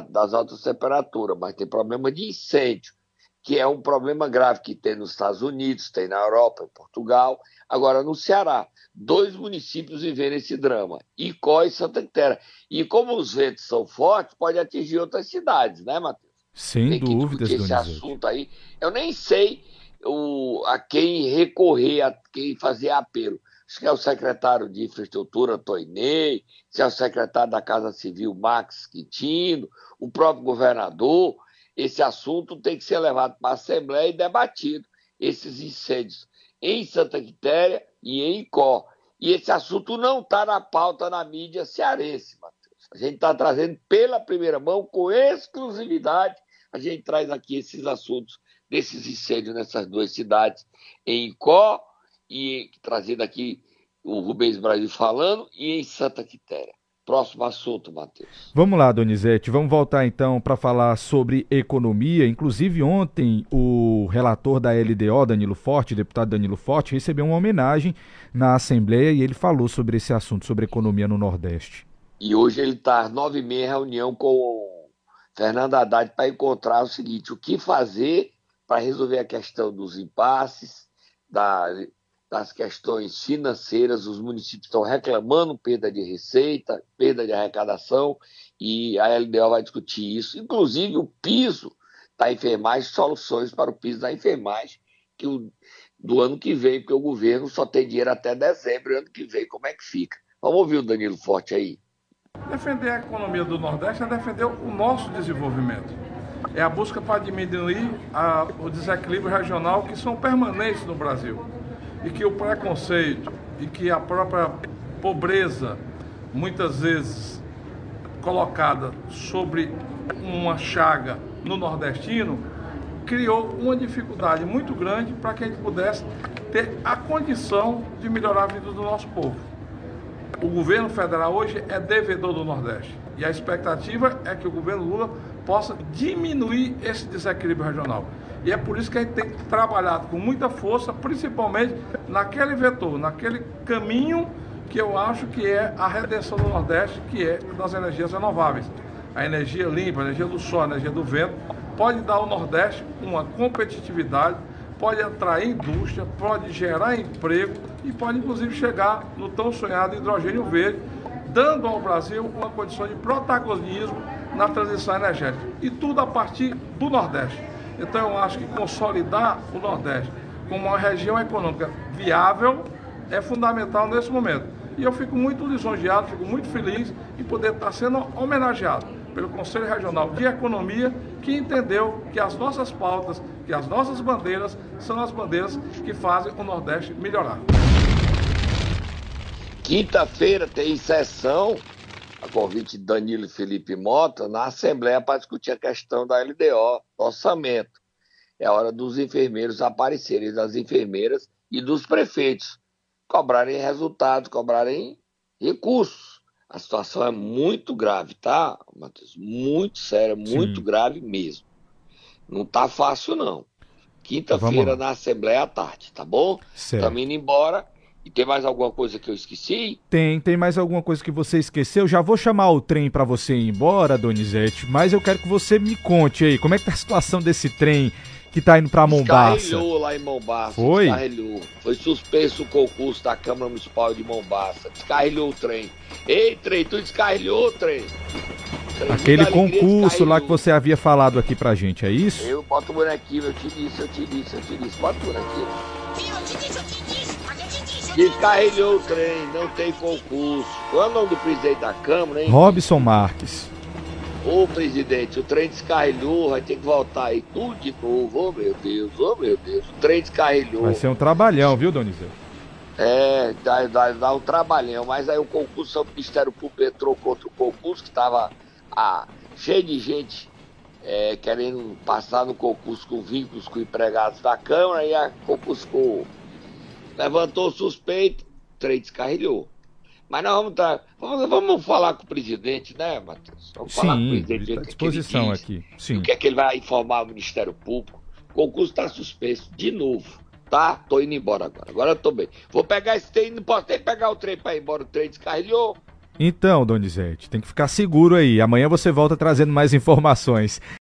das 0.08 0.36
altas 0.36 0.62
temperaturas, 0.62 1.36
mas 1.36 1.56
tem 1.56 1.65
problema 1.65 2.12
de 2.12 2.30
incêndio, 2.30 2.94
que 3.41 3.58
é 3.58 3.65
um 3.65 3.82
problema 3.82 4.30
grave 4.30 4.62
que 4.62 4.76
tem 4.76 4.96
nos 4.96 5.10
Estados 5.10 5.41
Unidos, 5.41 5.89
tem 5.89 6.08
na 6.08 6.20
Europa, 6.20 6.63
em 6.63 6.67
Portugal, 6.67 7.41
agora 7.67 8.04
no 8.04 8.13
Ceará. 8.13 8.67
Dois 8.94 9.36
municípios 9.36 10.04
vivendo 10.04 10.34
esse 10.34 10.56
drama, 10.56 11.00
Icó 11.17 11.63
e 11.63 11.72
Santa 11.72 12.04
Quitéria. 12.04 12.39
E 12.70 12.86
como 12.86 13.17
os 13.17 13.34
ventos 13.34 13.65
são 13.65 13.88
fortes, 13.88 14.36
pode 14.38 14.60
atingir 14.60 15.00
outras 15.00 15.28
cidades, 15.28 15.84
né, 15.84 16.00
Matheus? 16.00 16.32
Sem 16.54 17.00
tem 17.00 17.17
dúvidas, 17.17 17.50
que 17.50 17.56
esse 17.56 17.74
assunto 17.74 18.28
aí. 18.28 18.48
Eu 18.80 18.91
nem 18.91 19.12
sei 19.12 19.63
o, 20.06 20.63
a 20.67 20.78
quem 20.78 21.30
recorrer, 21.30 22.02
a 22.02 22.15
quem 22.32 22.56
fazer 22.56 22.91
apelo 22.91 23.41
se 23.71 23.88
é 23.88 23.91
o 23.91 23.95
secretário 23.95 24.67
de 24.67 24.84
Infraestrutura, 24.84 25.57
Toinei, 25.57 26.43
se 26.69 26.81
é 26.81 26.86
o 26.86 26.91
secretário 26.91 27.51
da 27.51 27.62
Casa 27.62 27.93
Civil, 27.93 28.36
Max 28.36 28.86
Quintino, 28.86 29.69
o 29.97 30.12
próprio 30.12 30.43
governador, 30.43 31.38
esse 31.73 32.03
assunto 32.03 32.60
tem 32.60 32.77
que 32.77 32.84
ser 32.84 32.99
levado 32.99 33.38
para 33.39 33.51
a 33.51 33.53
Assembleia 33.53 34.10
e 34.10 34.17
debatido, 34.17 34.86
esses 35.17 35.62
incêndios 35.62 36.27
em 36.62 36.84
Santa 36.84 37.21
Quitéria 37.21 37.81
e 38.03 38.21
em 38.21 38.39
Icó. 38.41 38.86
E 39.17 39.31
esse 39.31 39.53
assunto 39.53 39.95
não 39.95 40.19
está 40.19 40.45
na 40.45 40.60
pauta 40.60 41.10
na 41.10 41.23
mídia 41.23 41.63
cearense, 41.63 42.38
Matheus. 42.41 42.89
A 42.93 42.97
gente 42.97 43.15
está 43.15 43.34
trazendo 43.34 43.79
pela 43.88 44.19
primeira 44.19 44.60
mão, 44.60 44.84
com 44.86 45.10
exclusividade, 45.10 46.36
a 46.73 46.77
gente 46.77 47.03
traz 47.03 47.29
aqui 47.29 47.55
esses 47.55 47.86
assuntos 47.86 48.38
desses 48.69 49.07
incêndios 49.07 49.55
nessas 49.55 49.88
duas 49.88 50.12
cidades, 50.12 50.67
em 51.05 51.29
Icó 51.29 51.81
e 52.32 52.70
trazendo 52.82 53.22
aqui 53.22 53.62
o 54.04 54.22
Rubens 54.22 54.58
Brasil 54.58 54.89
falando, 54.89 55.48
e 55.54 55.80
em 55.80 55.84
Santa 55.84 56.24
Quitéria. 56.24 56.74
Próximo 57.06 57.44
assunto, 57.44 57.91
Matheus. 57.91 58.52
Vamos 58.54 58.80
lá, 58.80 58.91
Donizete. 58.91 59.52
Vamos 59.52 59.70
voltar 59.70 60.06
então 60.06 60.39
para 60.39 60.56
falar 60.56 60.96
sobre 60.96 61.46
economia. 61.50 62.26
Inclusive, 62.28 62.82
ontem 62.82 63.46
o 63.52 64.08
relator 64.10 64.60
da 64.60 64.72
LDO, 64.72 65.26
Danilo 65.26 65.56
Forte, 65.56 65.96
deputado 65.96 66.30
Danilo 66.30 66.56
Forte, 66.56 66.94
recebeu 66.94 67.26
uma 67.26 67.36
homenagem 67.36 67.94
na 68.34 68.56
Assembleia 68.56 69.12
e 69.12 69.22
ele 69.22 69.34
falou 69.34 69.67
sobre 69.67 69.98
esse 69.98 70.13
assunto, 70.13 70.46
sobre 70.46 70.65
economia 70.65 71.08
no 71.08 71.17
Nordeste. 71.17 71.86
E 72.20 72.36
hoje 72.36 72.62
ele 72.62 72.74
está 72.74 73.02
às 73.02 73.12
nove 73.12 73.39
e 73.39 73.44
meia 73.44 73.67
reunião 73.67 74.15
com 74.15 74.28
o 74.28 74.89
Fernando 75.36 75.74
Haddad 75.74 76.13
para 76.15 76.30
encontrar 76.30 76.84
o 76.84 76.88
seguinte: 76.88 77.34
o 77.34 77.38
que 77.38 77.58
fazer 77.58 78.32
para 78.67 78.80
resolver 78.80 79.20
a 79.20 79.26
questão 79.26 79.74
dos 79.74 79.98
impasses, 79.98 80.88
da 81.30 81.67
das 82.32 82.54
questões 82.54 83.22
financeiras, 83.26 84.08
os 84.08 84.22
municípios 84.22 84.67
estão 84.67 84.84
reclamando 84.84 85.58
perda 85.58 85.91
de 85.91 86.02
receita, 86.02 86.82
perda 86.98 87.26
de 87.26 87.34
arrecadação, 87.34 88.17
e 88.58 88.98
a 88.98 89.17
LDO 89.17 89.50
vai 89.50 89.62
discutir 89.62 90.15
isso, 90.15 90.39
inclusive 90.39 90.96
o 90.96 91.12
piso 91.22 91.76
da 92.17 92.32
enfermagem, 92.32 92.84
soluções 92.84 93.54
para 93.54 93.70
o 93.70 93.74
piso 93.74 94.00
da 94.00 94.13
enfermagem 94.13 94.80
que 95.17 95.28
o, 95.28 95.52
do 96.00 96.22
ano 96.22 96.39
que 96.39 96.56
vem, 96.56 96.80
porque 96.80 96.94
o 96.94 97.00
governo 97.00 97.48
só 97.50 97.65
tem 97.65 97.86
dinheiro 97.86 98.10
até 98.10 98.34
dezembro, 98.34 98.98
ano 98.98 99.10
que 99.12 99.26
vem 99.26 99.46
como 99.46 99.67
é 99.67 99.74
que 99.74 99.84
fica? 99.84 100.17
Vamos 100.41 100.60
ouvir 100.60 100.78
o 100.78 100.84
Danilo 100.84 101.17
Forte 101.17 101.54
aí. 101.54 101.80
Defender 102.50 102.91
a 102.91 103.00
economia 103.00 103.44
do 103.44 103.60
Nordeste 103.60 104.04
é 104.04 104.06
defender 104.06 104.46
o 104.46 104.72
nosso 104.72 105.10
desenvolvimento. 105.10 105.94
É 106.56 106.62
a 106.62 106.70
busca 106.70 107.02
para 107.02 107.20
diminuir 107.20 107.89
a, 108.13 108.44
o 108.60 108.70
desequilíbrio 108.70 109.30
regional 109.30 109.84
que 109.84 109.98
são 109.98 110.15
permanentes 110.15 110.86
no 110.86 110.96
Brasil 110.96 111.61
e 112.04 112.10
que 112.10 112.26
o 112.26 112.32
preconceito 112.32 113.32
e 113.60 113.68
que 113.68 113.92
a 113.92 114.00
própria 114.00 114.50
pobreza, 115.02 115.78
muitas 116.34 116.80
vezes 116.80 117.42
colocada 118.22 118.92
sobre 119.10 119.74
uma 120.22 120.58
chaga 120.58 121.18
no 121.44 121.58
nordestino, 121.58 122.40
criou 123.06 123.56
uma 123.60 123.76
dificuldade 123.76 124.46
muito 124.46 124.74
grande 124.74 125.14
para 125.14 125.34
que 125.34 125.44
a 125.44 125.48
gente 125.48 125.60
pudesse 125.60 126.06
ter 126.52 126.78
a 126.84 126.96
condição 126.96 127.84
de 128.00 128.10
melhorar 128.10 128.44
a 128.44 128.48
vida 128.48 128.72
do 128.72 128.82
nosso 128.82 129.08
povo. 129.10 129.51
O 130.41 130.47
governo 130.47 130.89
federal 130.89 131.34
hoje 131.36 131.63
é 131.69 131.80
devedor 131.80 132.34
do 132.34 132.43
Nordeste 132.43 132.97
e 133.15 133.23
a 133.23 133.30
expectativa 133.30 134.19
é 134.25 134.34
que 134.34 134.47
o 134.47 134.51
governo 134.51 134.84
Lula 134.84 135.10
possa 135.45 135.77
diminuir 135.93 136.75
esse 136.84 137.06
desequilíbrio 137.06 137.67
regional. 137.67 138.06
E 138.43 138.51
é 138.51 138.58
por 138.58 138.75
isso 138.80 138.89
que 138.89 138.97
a 138.97 139.01
gente 139.01 139.13
tem 139.13 139.30
trabalhado 139.49 140.08
com 140.08 140.17
muita 140.17 140.49
força, 140.49 140.91
principalmente 140.91 141.75
naquele 142.08 142.56
vetor, 142.56 142.97
naquele 142.97 143.45
caminho 143.65 144.27
que 144.67 144.82
eu 144.82 144.97
acho 144.97 145.27
que 145.27 145.45
é 145.45 145.75
a 145.77 145.88
redenção 145.88 146.39
do 146.39 146.49
Nordeste, 146.49 146.99
que 147.12 147.23
é 147.27 147.38
das 147.56 147.75
energias 147.75 148.12
renováveis. 148.12 148.65
A 149.13 149.23
energia 149.23 149.67
limpa, 149.67 150.01
a 150.01 150.06
energia 150.06 150.25
do 150.25 150.39
sol, 150.39 150.62
a 150.62 150.65
energia 150.65 150.89
do 150.89 151.04
vento, 151.04 151.36
pode 151.77 152.01
dar 152.01 152.15
ao 152.15 152.25
Nordeste 152.25 152.84
uma 153.04 153.25
competitividade, 153.25 154.38
pode 154.82 155.00
atrair 155.00 155.50
indústria, 155.50 156.08
pode 156.17 156.52
gerar 156.52 156.96
emprego 156.96 157.54
e 157.86 157.91
pode 157.91 158.17
inclusive 158.17 158.56
chegar 158.56 159.04
no 159.15 159.30
tão 159.30 159.54
sonhado 159.54 159.96
hidrogênio 159.96 160.44
verde, 160.46 160.80
dando 161.28 161.67
ao 161.67 161.80
Brasil 161.80 162.26
uma 162.26 162.50
condição 162.50 162.88
de 162.88 162.96
protagonismo 162.96 164.02
na 164.36 164.50
transição 164.50 164.96
energética. 164.96 165.44
E 165.62 165.70
tudo 165.70 166.02
a 166.02 166.08
partir 166.08 166.56
do 166.80 166.89
Nordeste. 166.89 167.39
Então 167.78 168.10
eu 168.10 168.17
acho 168.17 168.39
que 168.39 168.46
consolidar 168.48 169.38
o 169.54 169.60
Nordeste 169.60 170.12
como 170.50 170.67
uma 170.67 170.80
região 170.80 171.20
econômica 171.20 171.70
viável 171.94 172.63
é 173.12 173.22
fundamental 173.22 173.88
nesse 173.88 174.12
momento. 174.12 174.46
E 174.78 174.84
eu 174.84 174.91
fico 174.91 175.15
muito 175.15 175.46
lisonjeado, 175.46 176.08
fico 176.08 176.26
muito 176.26 176.48
feliz 176.50 176.91
em 177.20 177.24
poder 177.24 177.54
estar 177.54 177.72
sendo 177.72 178.08
homenageado 178.15 178.88
pelo 179.13 179.30
Conselho 179.30 179.67
Regional 179.67 180.10
de 180.10 180.26
Economia, 180.26 180.91
que 181.22 181.36
entendeu 181.36 182.04
que 182.12 182.20
as 182.20 182.36
nossas 182.36 182.72
pautas, 182.72 183.22
que 183.52 183.56
as 183.56 183.68
nossas 183.68 184.00
bandeiras 184.00 184.58
são 184.80 184.98
as 184.98 185.12
bandeiras 185.12 185.58
que 185.84 185.94
fazem 185.94 186.32
o 186.38 186.42
Nordeste 186.42 186.94
melhorar. 186.94 187.38
Quinta-feira 189.62 190.48
tem 190.48 190.78
sessão, 190.78 191.58
a 192.22 192.30
convite 192.30 192.78
de 192.78 192.86
Danilo 192.86 193.26
e 193.26 193.30
Felipe 193.30 193.76
Mota, 193.76 194.30
na 194.30 194.46
Assembleia 194.46 195.02
para 195.02 195.18
discutir 195.18 195.52
a 195.52 195.58
questão 195.58 196.08
da 196.08 196.24
LDO, 196.24 196.82
orçamento. 196.98 197.82
É 198.40 198.50
hora 198.50 198.72
dos 198.72 198.98
enfermeiros 198.98 199.62
aparecerem, 199.62 200.34
das 200.34 200.56
enfermeiras 200.56 201.28
e 201.52 201.60
dos 201.60 201.86
prefeitos, 201.86 202.58
cobrarem 203.06 203.60
resultados, 203.60 204.30
cobrarem 204.30 204.98
recursos. 205.42 206.22
A 206.48 206.58
situação 206.58 207.06
é 207.06 207.12
muito 207.12 207.76
grave, 207.76 208.14
tá, 208.14 208.58
Matheus? 208.74 209.14
Muito 209.18 209.78
séria, 209.78 210.16
muito 210.16 210.62
Sim. 210.62 210.64
grave 210.64 211.02
mesmo. 211.02 211.51
Não 212.32 212.46
tá 212.46 212.70
fácil, 212.70 213.15
não. 213.15 213.46
Quinta-feira 214.02 214.76
na 214.76 214.89
Assembleia 214.89 215.44
à 215.44 215.48
tarde, 215.48 215.91
tá 215.94 216.06
bom? 216.06 216.39
Estamos 216.56 217.02
indo 217.02 217.12
embora. 217.12 217.65
E 218.04 218.10
tem 218.10 218.26
mais 218.26 218.46
alguma 218.46 218.72
coisa 218.72 218.98
que 218.98 219.12
eu 219.12 219.13
esqueci? 219.13 219.80
Tem, 219.88 220.20
tem 220.20 220.36
mais 220.36 220.58
alguma 220.58 220.82
coisa 220.82 221.04
que 221.04 221.12
você 221.12 221.38
esqueceu. 221.38 221.88
Já 221.88 222.02
vou 222.02 222.17
chamar 222.17 222.50
o 222.50 222.60
trem 222.60 222.89
para 222.89 223.04
você 223.04 223.36
ir 223.36 223.50
embora, 223.50 223.98
Donizete, 223.98 224.65
mas 224.65 224.91
eu 224.91 225.00
quero 225.00 225.20
que 225.20 225.28
você 225.28 225.60
me 225.60 225.76
conte 225.76 226.26
aí, 226.26 226.38
como 226.39 226.56
é 226.56 226.58
que 226.58 226.65
tá 226.65 226.72
a 226.72 226.76
situação 226.76 227.22
desse 227.22 227.48
trem 227.48 227.91
que 228.32 228.41
tá 228.41 228.58
indo 228.58 228.70
para 228.70 228.88
Mombaça? 228.88 229.36
Descarrilhou 229.36 229.78
lá 229.78 229.96
em 229.96 230.00
Mombaça. 230.00 230.54
Foi? 230.54 230.86
Descarrilhou. 230.86 231.41
Foi 231.60 231.76
suspenso 231.76 232.41
o 232.41 232.48
concurso 232.48 233.04
da 233.04 233.15
Câmara 233.15 233.50
Municipal 233.50 233.94
de 233.94 234.04
Mombaça. 234.04 234.72
Descarrilhou 234.72 235.30
o 235.30 235.34
trem. 235.34 235.70
Ei, 236.08 236.36
trem, 236.38 236.65
tu 236.65 236.82
descarrilhou 236.82 237.50
o 237.50 237.52
trem. 237.52 237.84
Aquele 238.89 239.26
concurso 239.26 240.06
lá 240.06 240.20
que 240.20 240.28
você 240.28 240.52
havia 240.52 240.78
falado 240.78 241.20
aqui 241.20 241.36
pra 241.36 241.56
gente, 241.56 241.86
é 241.86 241.91
isso? 241.91 242.24
Eu 242.24 242.44
boto 242.44 242.72
o 242.72 242.76
bonequinho, 242.76 243.26
eu 243.26 243.34
te 243.34 243.48
disse, 243.50 243.82
eu 243.82 243.88
te 243.88 244.06
disse, 244.06 244.36
eu 244.36 244.41
te 244.41 244.58
disse. 244.58 244.78
Bota 244.80 244.98
o 245.04 245.13
bonequinho. 245.13 245.48
Eu 245.98 246.24
te 246.26 246.38
disse, 246.38 246.58
eu 246.58 246.63
te 246.63 246.84
disse. 246.84 247.96
Descarrilhou 247.96 248.78
o 248.78 248.80
trem, 248.80 249.28
não 249.34 249.48
tem 249.50 249.72
concurso. 249.74 250.48
Qual 250.70 250.84
é 250.84 250.88
o 250.88 250.94
nome 250.94 251.10
do 251.10 251.17
presidente 251.17 251.60
da 251.60 251.74
Câmara, 251.74 252.24
hein? 252.24 252.30
Robson 252.30 252.80
Marques. 252.80 253.50
Ô 254.26 254.48
presidente, 254.48 255.20
o 255.20 255.24
trem 255.24 255.50
descarrilhou, 255.50 256.30
vai 256.30 256.41
ter 256.41 256.56
que 256.56 256.63
voltar 256.63 257.06
aí 257.06 257.24
tudo 257.34 257.56
de 257.56 257.76
novo. 257.82 258.17
Ô 258.17 258.30
oh, 258.30 258.32
meu 258.32 258.56
Deus, 258.63 259.00
ô 259.00 259.13
oh, 259.13 259.22
meu 259.22 259.36
Deus, 259.36 259.65
o 259.67 259.74
trem 259.82 260.02
descarrilhou. 260.02 260.63
Vai 260.63 260.76
ser 260.76 260.88
um 260.88 260.96
trabalhão, 260.96 261.58
viu, 261.58 261.72
Donizete? 261.72 262.12
É, 262.78 263.34
dá, 263.44 263.67
dá, 263.67 263.91
dá 263.91 264.13
um 264.13 264.20
trabalhão, 264.20 264.86
mas 264.86 265.10
aí 265.10 265.17
o 265.17 265.26
concurso, 265.26 265.82
o 265.82 265.86
Ministério 265.86 266.32
Público 266.32 266.63
entrou 266.63 266.96
contra 266.96 267.28
o 267.28 267.32
concurso, 267.32 267.84
que 267.84 267.89
estava 267.89 268.32
ah, 268.71 269.07
cheio 269.36 269.63
de 269.63 269.79
gente 269.79 270.29
é, 270.84 271.15
querendo 271.15 271.77
passar 271.86 272.25
no 272.25 272.34
concurso 272.34 272.88
com 272.88 273.01
vínculos 273.01 273.47
com 273.47 273.60
empregados 273.60 274.19
da 274.21 274.38
Câmara, 274.38 274.86
e 274.86 274.93
a 274.93 275.10
concurso 275.25 275.67
com 275.67 276.05
levantou 276.97 277.51
suspeito, 277.51 278.23
o 278.23 278.60
trem 278.60 278.79
descarrilhou. 278.79 279.47
Mas 280.10 280.23
nós 280.23 280.34
vamos, 280.34 280.53
tá, 280.53 280.81
vamos, 280.99 281.29
vamos 281.29 281.65
falar 281.65 281.93
com 281.93 282.03
o 282.03 282.07
presidente, 282.07 282.77
né, 282.77 282.99
Matheus? 282.99 283.53
Vamos 283.55 283.73
Sim, 283.73 283.79
falar 283.79 283.95
com 283.95 284.03
o 284.03 284.10
presidente. 284.10 284.41
Está 284.49 284.62
à 284.62 284.63
disposição 284.65 285.25
que 285.27 285.31
aqui. 285.31 285.65
Sim. 285.77 285.97
O 285.97 286.01
que 286.01 286.12
é 286.12 286.15
que 286.17 286.27
ele 286.27 286.36
vai 286.36 286.57
informar 286.57 287.03
o 287.03 287.05
Ministério 287.05 287.53
Público? 287.53 288.01
O 288.31 288.34
concurso 288.34 288.71
está 288.71 288.89
suspenso 288.89 289.49
de 289.55 289.71
novo, 289.71 290.19
tá? 290.49 290.75
Tô 290.75 290.99
indo 290.99 291.13
embora 291.13 291.45
agora. 291.45 291.69
Agora 291.69 291.91
eu 291.91 291.95
tô 291.95 292.12
bem. 292.12 292.27
Vou 292.49 292.63
pegar 292.63 292.97
esse 292.97 293.10
trem, 293.10 293.31
não 293.31 293.41
posso 293.41 293.67
nem 293.69 293.79
pegar 293.79 294.10
o 294.10 294.15
trem 294.17 294.36
para 294.36 294.53
ir 294.53 294.62
embora. 294.62 294.84
O 294.84 294.86
trem 294.86 295.10
descarrilhou. 295.10 295.77
Então, 296.23 296.63
Donizete, 296.63 297.27
tem 297.27 297.41
que 297.41 297.47
ficar 297.47 297.67
seguro 297.67 298.13
aí. 298.13 298.39
Amanhã 298.39 298.69
você 298.69 298.91
volta 298.91 299.17
trazendo 299.17 299.51
mais 299.51 299.73
informações. 299.73 300.62